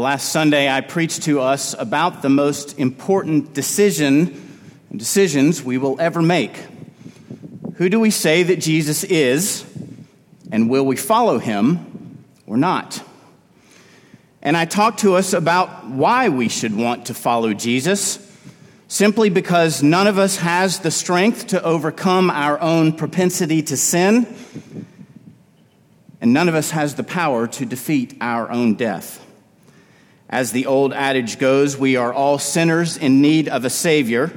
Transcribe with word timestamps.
Well, 0.00 0.06
last 0.06 0.32
Sunday 0.32 0.66
I 0.66 0.80
preached 0.80 1.24
to 1.24 1.40
us 1.40 1.74
about 1.78 2.22
the 2.22 2.30
most 2.30 2.78
important 2.78 3.52
decision 3.52 4.58
and 4.88 4.98
decisions 4.98 5.62
we 5.62 5.76
will 5.76 6.00
ever 6.00 6.22
make. 6.22 6.56
Who 7.74 7.90
do 7.90 8.00
we 8.00 8.10
say 8.10 8.42
that 8.44 8.60
Jesus 8.60 9.04
is, 9.04 9.62
and 10.50 10.70
will 10.70 10.86
we 10.86 10.96
follow 10.96 11.38
him 11.38 12.24
or 12.46 12.56
not? 12.56 13.02
And 14.40 14.56
I 14.56 14.64
talked 14.64 15.00
to 15.00 15.16
us 15.16 15.34
about 15.34 15.86
why 15.88 16.30
we 16.30 16.48
should 16.48 16.74
want 16.74 17.04
to 17.08 17.14
follow 17.14 17.52
Jesus, 17.52 18.26
simply 18.88 19.28
because 19.28 19.82
none 19.82 20.06
of 20.06 20.16
us 20.16 20.36
has 20.36 20.78
the 20.78 20.90
strength 20.90 21.48
to 21.48 21.62
overcome 21.62 22.30
our 22.30 22.58
own 22.58 22.94
propensity 22.94 23.60
to 23.64 23.76
sin, 23.76 24.26
and 26.22 26.32
none 26.32 26.48
of 26.48 26.54
us 26.54 26.70
has 26.70 26.94
the 26.94 27.04
power 27.04 27.46
to 27.48 27.66
defeat 27.66 28.16
our 28.22 28.50
own 28.50 28.76
death. 28.76 29.26
As 30.30 30.52
the 30.52 30.66
old 30.66 30.92
adage 30.92 31.40
goes, 31.40 31.76
we 31.76 31.96
are 31.96 32.12
all 32.12 32.38
sinners 32.38 32.96
in 32.96 33.20
need 33.20 33.48
of 33.48 33.64
a 33.64 33.70
Savior. 33.70 34.32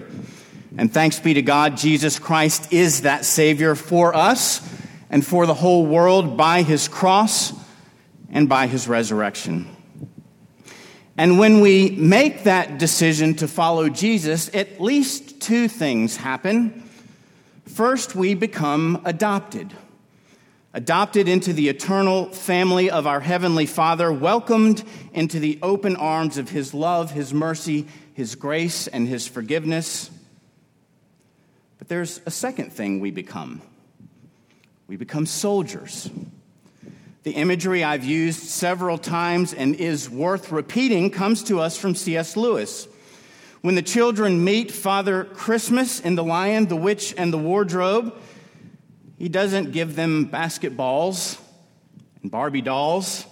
And 0.76 0.92
thanks 0.92 1.20
be 1.20 1.36
to 1.36 1.44
God, 1.44 1.78
Jesus 1.78 2.18
Christ 2.18 2.74
is 2.74 3.04
that 3.04 3.26
Savior 3.26 3.76
for 3.76 4.16
us 4.16 4.68
and 5.12 5.24
for 5.24 5.46
the 5.46 5.54
whole 5.54 5.86
world 5.86 6.36
by 6.36 6.64
His 6.64 6.88
cross 6.88 7.54
and 8.32 8.50
by 8.50 8.66
His 8.66 8.88
resurrection. 8.88 9.70
And 11.16 11.38
when 11.38 11.62
we 11.62 11.92
make 11.92 12.46
that 12.46 12.80
decision 12.80 13.36
to 13.36 13.48
follow 13.48 13.88
Jesus, 13.88 14.50
at 14.56 14.82
least 14.82 15.42
two 15.42 15.68
things 15.68 16.18
happen. 16.18 16.90
First, 17.68 18.16
we 18.16 18.34
become 18.34 19.00
adopted 19.06 19.72
adopted 20.74 21.28
into 21.28 21.54
the 21.54 21.70
eternal 21.70 22.26
family 22.26 22.90
of 22.90 23.06
our 23.06 23.20
Heavenly 23.20 23.68
Father, 23.68 24.12
welcomed 24.12 24.84
into 25.14 25.40
the 25.40 25.60
open 25.62 25.96
arms 25.96 26.38
of 26.38 26.50
His 26.50 26.74
love, 26.74 27.12
His 27.12 27.34
mercy, 27.34 27.88
His 28.14 28.36
grace, 28.36 28.88
and 28.88 29.08
His 29.08 29.28
forgiveness. 29.28 30.10
But 31.78 31.88
there's 31.88 32.22
a 32.26 32.32
second 32.32 32.74
thing 32.74 33.00
we 33.00 33.12
become 33.12 33.62
we 34.86 34.98
become 34.98 35.26
soldiers. 35.26 36.10
The 37.24 37.32
imagery 37.32 37.86
I've 37.86 38.04
used 38.04 38.42
several 38.42 38.98
times 38.98 39.54
and 39.54 39.76
is 39.76 40.10
worth 40.10 40.52
repeating 40.52 41.10
comes 41.10 41.42
to 41.44 41.62
us 41.62 41.78
from 41.78 41.96
C.S. 41.96 42.36
Lewis. 42.36 42.88
When 43.62 43.76
the 43.76 43.82
children 43.82 44.44
meet 44.44 44.72
Father 44.72 45.24
Christmas 45.24 46.02
in 46.02 46.16
The 46.16 46.24
Lion, 46.24 46.68
the 46.68 46.76
Witch, 46.76 47.14
and 47.18 47.32
the 47.32 47.38
Wardrobe, 47.38 48.14
he 49.24 49.30
doesn't 49.30 49.72
give 49.72 49.96
them 49.96 50.28
basketballs 50.28 51.40
and 52.22 52.30
Barbie 52.30 52.62
dolls 52.62 53.26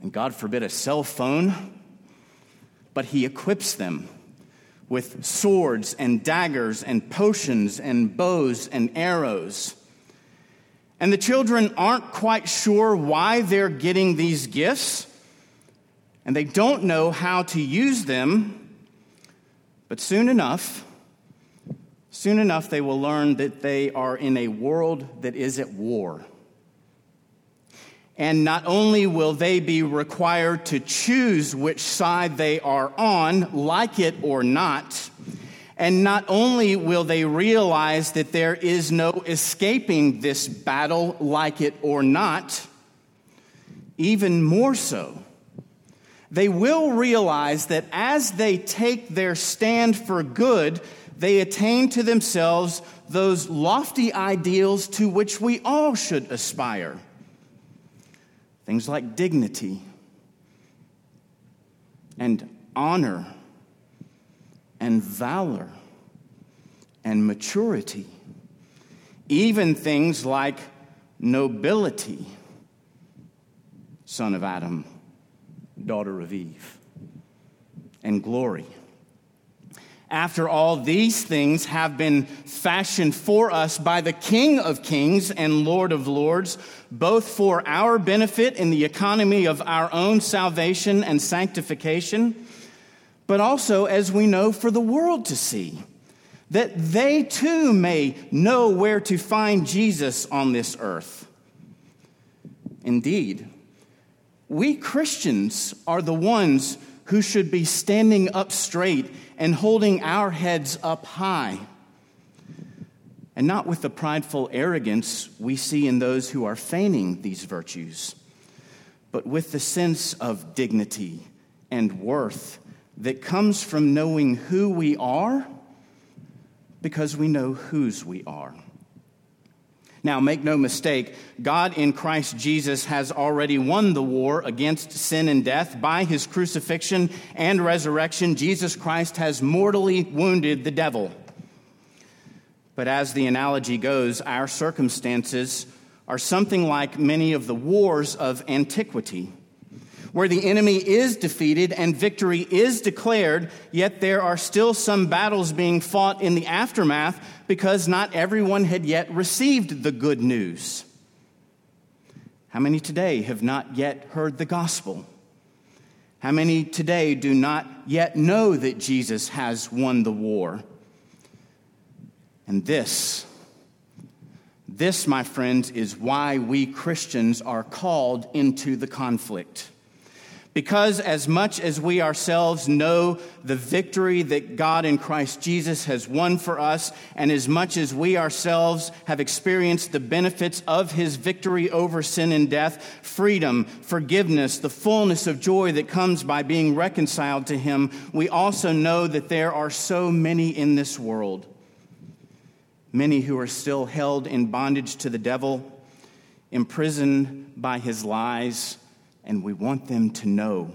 and, 0.00 0.12
God 0.12 0.32
forbid, 0.32 0.62
a 0.62 0.68
cell 0.68 1.02
phone, 1.02 1.80
but 2.94 3.04
he 3.04 3.24
equips 3.26 3.74
them 3.74 4.08
with 4.88 5.24
swords 5.24 5.94
and 5.94 6.22
daggers 6.22 6.84
and 6.84 7.10
potions 7.10 7.80
and 7.80 8.16
bows 8.16 8.68
and 8.68 8.92
arrows. 8.94 9.74
And 11.00 11.12
the 11.12 11.18
children 11.18 11.74
aren't 11.76 12.12
quite 12.12 12.48
sure 12.48 12.94
why 12.94 13.40
they're 13.40 13.68
getting 13.68 14.14
these 14.14 14.46
gifts, 14.46 15.08
and 16.24 16.36
they 16.36 16.44
don't 16.44 16.84
know 16.84 17.10
how 17.10 17.42
to 17.42 17.60
use 17.60 18.04
them. 18.04 18.76
But 19.88 19.98
soon 19.98 20.28
enough, 20.28 20.84
Soon 22.20 22.38
enough, 22.38 22.68
they 22.68 22.82
will 22.82 23.00
learn 23.00 23.36
that 23.36 23.62
they 23.62 23.90
are 23.92 24.14
in 24.14 24.36
a 24.36 24.46
world 24.46 25.22
that 25.22 25.34
is 25.34 25.58
at 25.58 25.72
war. 25.72 26.22
And 28.18 28.44
not 28.44 28.66
only 28.66 29.06
will 29.06 29.32
they 29.32 29.58
be 29.58 29.82
required 29.82 30.66
to 30.66 30.80
choose 30.80 31.56
which 31.56 31.80
side 31.80 32.36
they 32.36 32.60
are 32.60 32.92
on, 32.98 33.50
like 33.54 33.98
it 33.98 34.16
or 34.20 34.42
not, 34.42 35.08
and 35.78 36.04
not 36.04 36.26
only 36.28 36.76
will 36.76 37.04
they 37.04 37.24
realize 37.24 38.12
that 38.12 38.32
there 38.32 38.54
is 38.54 38.92
no 38.92 39.12
escaping 39.26 40.20
this 40.20 40.46
battle, 40.46 41.16
like 41.20 41.62
it 41.62 41.72
or 41.80 42.02
not, 42.02 42.66
even 43.96 44.42
more 44.42 44.74
so, 44.74 45.24
they 46.30 46.50
will 46.50 46.92
realize 46.92 47.66
that 47.66 47.86
as 47.90 48.32
they 48.32 48.58
take 48.58 49.08
their 49.08 49.34
stand 49.34 49.96
for 49.96 50.22
good, 50.22 50.82
they 51.20 51.40
attain 51.40 51.90
to 51.90 52.02
themselves 52.02 52.80
those 53.10 53.50
lofty 53.50 54.10
ideals 54.14 54.88
to 54.88 55.06
which 55.06 55.38
we 55.38 55.60
all 55.66 55.94
should 55.94 56.32
aspire. 56.32 56.98
Things 58.64 58.88
like 58.88 59.16
dignity 59.16 59.82
and 62.18 62.48
honor 62.74 63.26
and 64.80 65.02
valor 65.02 65.68
and 67.04 67.26
maturity, 67.26 68.06
even 69.28 69.74
things 69.74 70.24
like 70.24 70.56
nobility, 71.18 72.24
son 74.06 74.34
of 74.34 74.42
Adam, 74.42 74.86
daughter 75.84 76.22
of 76.22 76.32
Eve, 76.32 76.78
and 78.02 78.22
glory. 78.22 78.66
After 80.10 80.48
all, 80.48 80.76
these 80.76 81.22
things 81.22 81.66
have 81.66 81.96
been 81.96 82.24
fashioned 82.24 83.14
for 83.14 83.52
us 83.52 83.78
by 83.78 84.00
the 84.00 84.12
King 84.12 84.58
of 84.58 84.82
Kings 84.82 85.30
and 85.30 85.64
Lord 85.64 85.92
of 85.92 86.08
Lords, 86.08 86.58
both 86.90 87.28
for 87.28 87.62
our 87.64 87.96
benefit 87.96 88.56
in 88.56 88.70
the 88.70 88.84
economy 88.84 89.46
of 89.46 89.62
our 89.64 89.88
own 89.92 90.20
salvation 90.20 91.04
and 91.04 91.22
sanctification, 91.22 92.34
but 93.28 93.38
also, 93.38 93.84
as 93.84 94.10
we 94.10 94.26
know, 94.26 94.50
for 94.50 94.72
the 94.72 94.80
world 94.80 95.26
to 95.26 95.36
see, 95.36 95.80
that 96.50 96.76
they 96.76 97.22
too 97.22 97.72
may 97.72 98.16
know 98.32 98.70
where 98.70 98.98
to 99.00 99.16
find 99.16 99.64
Jesus 99.64 100.26
on 100.26 100.50
this 100.50 100.76
earth. 100.80 101.28
Indeed, 102.82 103.48
we 104.48 104.74
Christians 104.74 105.72
are 105.86 106.02
the 106.02 106.12
ones 106.12 106.76
who 107.04 107.22
should 107.22 107.50
be 107.50 107.64
standing 107.64 108.34
up 108.34 108.50
straight 108.52 109.12
and 109.40 109.54
holding 109.54 110.02
our 110.02 110.30
heads 110.30 110.78
up 110.82 111.06
high. 111.06 111.58
And 113.34 113.46
not 113.46 113.66
with 113.66 113.80
the 113.80 113.88
prideful 113.88 114.50
arrogance 114.52 115.30
we 115.40 115.56
see 115.56 115.88
in 115.88 115.98
those 115.98 116.28
who 116.28 116.44
are 116.44 116.56
feigning 116.56 117.22
these 117.22 117.44
virtues, 117.44 118.14
but 119.12 119.26
with 119.26 119.50
the 119.50 119.58
sense 119.58 120.12
of 120.14 120.54
dignity 120.54 121.26
and 121.70 122.00
worth 122.00 122.58
that 122.98 123.22
comes 123.22 123.62
from 123.62 123.94
knowing 123.94 124.36
who 124.36 124.68
we 124.68 124.94
are 124.98 125.46
because 126.82 127.16
we 127.16 127.28
know 127.28 127.54
whose 127.54 128.04
we 128.04 128.22
are. 128.26 128.54
Now, 130.02 130.18
make 130.18 130.42
no 130.42 130.56
mistake, 130.56 131.14
God 131.42 131.76
in 131.76 131.92
Christ 131.92 132.36
Jesus 132.36 132.86
has 132.86 133.12
already 133.12 133.58
won 133.58 133.92
the 133.92 134.02
war 134.02 134.40
against 134.42 134.92
sin 134.92 135.28
and 135.28 135.44
death. 135.44 135.78
By 135.78 136.04
his 136.04 136.26
crucifixion 136.26 137.10
and 137.34 137.62
resurrection, 137.62 138.36
Jesus 138.36 138.76
Christ 138.76 139.18
has 139.18 139.42
mortally 139.42 140.04
wounded 140.04 140.64
the 140.64 140.70
devil. 140.70 141.10
But 142.76 142.88
as 142.88 143.12
the 143.12 143.26
analogy 143.26 143.76
goes, 143.76 144.22
our 144.22 144.48
circumstances 144.48 145.66
are 146.08 146.18
something 146.18 146.66
like 146.66 146.98
many 146.98 147.34
of 147.34 147.46
the 147.46 147.54
wars 147.54 148.16
of 148.16 148.42
antiquity 148.48 149.32
where 150.12 150.28
the 150.28 150.44
enemy 150.46 150.76
is 150.76 151.16
defeated 151.16 151.72
and 151.72 151.96
victory 151.96 152.40
is 152.40 152.80
declared, 152.80 153.50
yet 153.70 154.00
there 154.00 154.22
are 154.22 154.36
still 154.36 154.74
some 154.74 155.06
battles 155.06 155.52
being 155.52 155.80
fought 155.80 156.20
in 156.20 156.34
the 156.34 156.46
aftermath 156.46 157.24
because 157.50 157.88
not 157.88 158.14
everyone 158.14 158.62
had 158.62 158.86
yet 158.86 159.10
received 159.10 159.82
the 159.82 159.90
good 159.90 160.20
news. 160.20 160.84
How 162.50 162.60
many 162.60 162.78
today 162.78 163.22
have 163.22 163.42
not 163.42 163.74
yet 163.74 164.04
heard 164.10 164.38
the 164.38 164.44
gospel? 164.44 165.04
How 166.20 166.30
many 166.30 166.62
today 166.62 167.16
do 167.16 167.34
not 167.34 167.66
yet 167.88 168.14
know 168.14 168.54
that 168.54 168.78
Jesus 168.78 169.30
has 169.30 169.72
won 169.72 170.04
the 170.04 170.12
war? 170.12 170.62
And 172.46 172.64
this, 172.64 173.26
this, 174.68 175.08
my 175.08 175.24
friends, 175.24 175.72
is 175.72 175.96
why 175.96 176.38
we 176.38 176.66
Christians 176.66 177.42
are 177.42 177.64
called 177.64 178.28
into 178.32 178.76
the 178.76 178.86
conflict. 178.86 179.69
Because 180.60 181.00
as 181.00 181.26
much 181.26 181.58
as 181.58 181.80
we 181.80 182.02
ourselves 182.02 182.68
know 182.68 183.18
the 183.42 183.56
victory 183.56 184.20
that 184.24 184.56
God 184.56 184.84
in 184.84 184.98
Christ 184.98 185.40
Jesus 185.40 185.86
has 185.86 186.06
won 186.06 186.36
for 186.36 186.60
us, 186.60 186.92
and 187.16 187.32
as 187.32 187.48
much 187.48 187.78
as 187.78 187.94
we 187.94 188.18
ourselves 188.18 188.92
have 189.06 189.20
experienced 189.20 189.90
the 189.90 190.00
benefits 190.00 190.62
of 190.68 190.92
his 190.92 191.16
victory 191.16 191.70
over 191.70 192.02
sin 192.02 192.30
and 192.30 192.50
death, 192.50 192.84
freedom, 193.00 193.64
forgiveness, 193.64 194.58
the 194.58 194.68
fullness 194.68 195.26
of 195.26 195.40
joy 195.40 195.72
that 195.72 195.88
comes 195.88 196.22
by 196.22 196.42
being 196.42 196.74
reconciled 196.74 197.46
to 197.46 197.56
him, 197.56 197.90
we 198.12 198.28
also 198.28 198.70
know 198.70 199.06
that 199.06 199.30
there 199.30 199.54
are 199.54 199.70
so 199.70 200.12
many 200.12 200.50
in 200.50 200.74
this 200.74 200.98
world. 200.98 201.46
Many 202.92 203.22
who 203.22 203.38
are 203.38 203.46
still 203.46 203.86
held 203.86 204.26
in 204.26 204.48
bondage 204.48 204.96
to 204.96 205.08
the 205.08 205.16
devil, 205.16 205.80
imprisoned 206.50 207.54
by 207.56 207.78
his 207.78 208.04
lies 208.04 208.76
and 209.30 209.44
we 209.44 209.52
want 209.52 209.86
them 209.86 210.10
to 210.10 210.28
know 210.28 210.70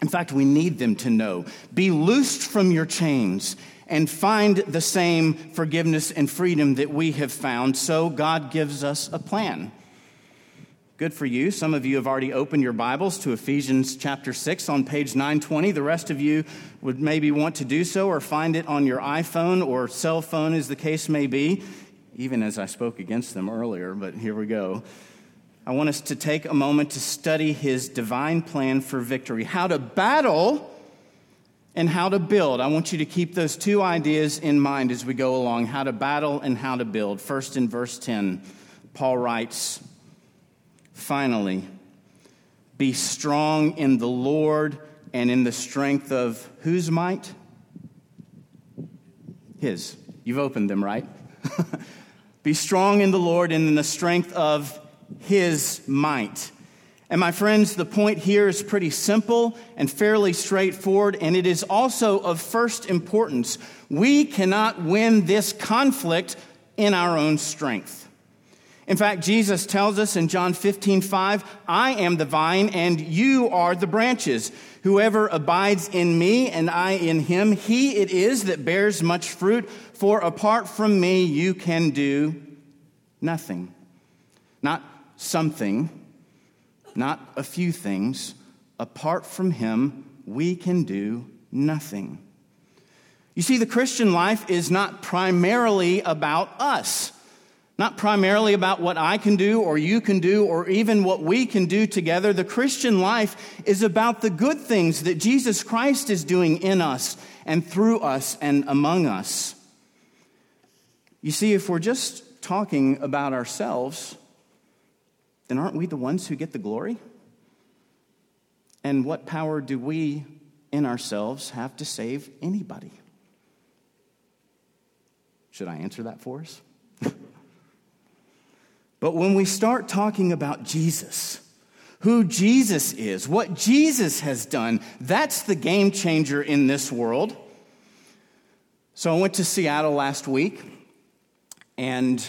In 0.00 0.08
fact, 0.08 0.30
we 0.30 0.44
need 0.44 0.78
them 0.78 0.94
to 0.96 1.10
know. 1.10 1.44
Be 1.74 1.90
loosed 1.90 2.42
from 2.42 2.70
your 2.70 2.86
chains 2.86 3.56
and 3.88 4.08
find 4.08 4.58
the 4.58 4.80
same 4.80 5.34
forgiveness 5.34 6.12
and 6.12 6.30
freedom 6.30 6.76
that 6.76 6.90
we 6.90 7.12
have 7.12 7.32
found. 7.32 7.76
So 7.76 8.08
God 8.08 8.52
gives 8.52 8.84
us 8.84 9.10
a 9.12 9.18
plan. 9.18 9.72
Good 10.98 11.12
for 11.12 11.26
you. 11.26 11.50
Some 11.50 11.74
of 11.74 11.84
you 11.84 11.96
have 11.96 12.06
already 12.06 12.32
opened 12.32 12.62
your 12.62 12.72
Bibles 12.72 13.18
to 13.20 13.32
Ephesians 13.32 13.96
chapter 13.96 14.32
6 14.32 14.68
on 14.68 14.84
page 14.84 15.16
920. 15.16 15.72
The 15.72 15.82
rest 15.82 16.10
of 16.10 16.20
you 16.20 16.44
would 16.80 17.00
maybe 17.00 17.32
want 17.32 17.56
to 17.56 17.64
do 17.64 17.82
so 17.82 18.08
or 18.08 18.20
find 18.20 18.54
it 18.54 18.68
on 18.68 18.86
your 18.86 19.00
iPhone 19.00 19.66
or 19.66 19.88
cell 19.88 20.22
phone, 20.22 20.54
as 20.54 20.68
the 20.68 20.76
case 20.76 21.08
may 21.08 21.26
be, 21.26 21.64
even 22.14 22.42
as 22.42 22.58
I 22.58 22.66
spoke 22.66 23.00
against 23.00 23.34
them 23.34 23.48
earlier, 23.50 23.94
but 23.94 24.14
here 24.14 24.34
we 24.34 24.46
go. 24.46 24.82
I 25.68 25.72
want 25.72 25.90
us 25.90 26.00
to 26.00 26.16
take 26.16 26.46
a 26.46 26.54
moment 26.54 26.92
to 26.92 27.00
study 27.00 27.52
his 27.52 27.90
divine 27.90 28.40
plan 28.40 28.80
for 28.80 29.00
victory, 29.00 29.44
how 29.44 29.66
to 29.66 29.78
battle 29.78 30.74
and 31.74 31.90
how 31.90 32.08
to 32.08 32.18
build. 32.18 32.62
I 32.62 32.68
want 32.68 32.90
you 32.90 32.96
to 33.00 33.04
keep 33.04 33.34
those 33.34 33.54
two 33.54 33.82
ideas 33.82 34.38
in 34.38 34.60
mind 34.60 34.90
as 34.90 35.04
we 35.04 35.12
go 35.12 35.36
along 35.36 35.66
how 35.66 35.84
to 35.84 35.92
battle 35.92 36.40
and 36.40 36.56
how 36.56 36.76
to 36.76 36.86
build. 36.86 37.20
First, 37.20 37.58
in 37.58 37.68
verse 37.68 37.98
10, 37.98 38.40
Paul 38.94 39.18
writes, 39.18 39.78
Finally, 40.94 41.68
be 42.78 42.94
strong 42.94 43.76
in 43.76 43.98
the 43.98 44.08
Lord 44.08 44.78
and 45.12 45.30
in 45.30 45.44
the 45.44 45.52
strength 45.52 46.12
of 46.12 46.48
whose 46.60 46.90
might? 46.90 47.30
His. 49.58 49.98
You've 50.24 50.38
opened 50.38 50.70
them, 50.70 50.82
right? 50.82 51.06
be 52.42 52.54
strong 52.54 53.02
in 53.02 53.10
the 53.10 53.18
Lord 53.18 53.52
and 53.52 53.68
in 53.68 53.74
the 53.74 53.84
strength 53.84 54.32
of 54.32 54.80
his 55.20 55.80
might. 55.86 56.50
And 57.10 57.20
my 57.20 57.32
friends, 57.32 57.74
the 57.74 57.86
point 57.86 58.18
here 58.18 58.48
is 58.48 58.62
pretty 58.62 58.90
simple 58.90 59.56
and 59.76 59.90
fairly 59.90 60.34
straightforward, 60.34 61.16
and 61.20 61.34
it 61.36 61.46
is 61.46 61.62
also 61.62 62.18
of 62.18 62.40
first 62.40 62.90
importance. 62.90 63.56
We 63.88 64.26
cannot 64.26 64.82
win 64.82 65.24
this 65.24 65.52
conflict 65.52 66.36
in 66.76 66.92
our 66.92 67.16
own 67.16 67.38
strength. 67.38 68.06
In 68.86 68.96
fact, 68.96 69.22
Jesus 69.22 69.66
tells 69.66 69.98
us 69.98 70.16
in 70.16 70.28
John 70.28 70.54
15, 70.54 71.02
5, 71.02 71.44
I 71.68 71.92
am 71.92 72.16
the 72.16 72.24
vine 72.24 72.70
and 72.70 72.98
you 72.98 73.50
are 73.50 73.74
the 73.74 73.86
branches. 73.86 74.50
Whoever 74.82 75.28
abides 75.28 75.88
in 75.88 76.18
me 76.18 76.48
and 76.48 76.70
I 76.70 76.92
in 76.92 77.20
him, 77.20 77.52
he 77.52 77.96
it 77.96 78.10
is 78.10 78.44
that 78.44 78.64
bears 78.64 79.02
much 79.02 79.28
fruit, 79.28 79.68
for 79.68 80.20
apart 80.20 80.68
from 80.68 80.98
me 80.98 81.24
you 81.24 81.52
can 81.52 81.90
do 81.90 82.40
nothing. 83.20 83.74
Not 84.62 84.82
something, 85.18 85.90
not 86.94 87.20
a 87.36 87.42
few 87.42 87.72
things. 87.72 88.34
Apart 88.80 89.26
from 89.26 89.50
him, 89.50 90.08
we 90.24 90.56
can 90.56 90.84
do 90.84 91.26
nothing. 91.52 92.24
You 93.34 93.42
see, 93.42 93.58
the 93.58 93.66
Christian 93.66 94.12
life 94.12 94.48
is 94.48 94.70
not 94.70 95.02
primarily 95.02 96.00
about 96.00 96.60
us. 96.60 97.12
Not 97.78 97.96
primarily 97.96 98.54
about 98.54 98.80
what 98.80 98.96
I 98.96 99.18
can 99.18 99.36
do 99.36 99.60
or 99.62 99.78
you 99.78 100.00
can 100.00 100.18
do 100.18 100.44
or 100.44 100.68
even 100.68 101.04
what 101.04 101.22
we 101.22 101.46
can 101.46 101.66
do 101.66 101.86
together. 101.86 102.32
The 102.32 102.42
Christian 102.42 103.00
life 103.00 103.62
is 103.64 103.84
about 103.84 104.20
the 104.20 104.30
good 104.30 104.58
things 104.58 105.04
that 105.04 105.16
Jesus 105.16 105.62
Christ 105.62 106.10
is 106.10 106.24
doing 106.24 106.60
in 106.62 106.80
us 106.80 107.16
and 107.46 107.64
through 107.64 108.00
us 108.00 108.36
and 108.40 108.64
among 108.66 109.06
us. 109.06 109.54
You 111.20 111.30
see, 111.30 111.54
if 111.54 111.68
we're 111.68 111.78
just 111.78 112.42
talking 112.42 113.00
about 113.00 113.32
ourselves, 113.32 114.16
then 115.48 115.58
aren't 115.58 115.74
we 115.74 115.86
the 115.86 115.96
ones 115.96 116.26
who 116.28 116.36
get 116.36 116.52
the 116.52 116.58
glory? 116.58 116.98
And 118.84 119.04
what 119.04 119.26
power 119.26 119.60
do 119.60 119.78
we 119.78 120.24
in 120.70 120.86
ourselves 120.86 121.50
have 121.50 121.76
to 121.76 121.84
save 121.84 122.30
anybody? 122.40 122.92
Should 125.50 125.68
I 125.68 125.76
answer 125.76 126.04
that 126.04 126.20
for 126.20 126.40
us? 126.40 126.60
But 129.00 129.14
when 129.14 129.34
we 129.34 129.44
start 129.44 129.86
talking 129.86 130.32
about 130.32 130.64
Jesus, 130.64 131.40
who 132.00 132.24
Jesus 132.24 132.92
is, 132.92 133.28
what 133.28 133.54
Jesus 133.54 134.20
has 134.20 134.44
done, 134.44 134.80
that's 135.00 135.42
the 135.42 135.54
game 135.54 135.90
changer 135.92 136.42
in 136.42 136.66
this 136.66 136.90
world. 136.90 137.36
So 138.94 139.14
I 139.16 139.20
went 139.20 139.34
to 139.34 139.44
Seattle 139.44 139.92
last 139.92 140.26
week 140.26 140.60
and 141.76 142.24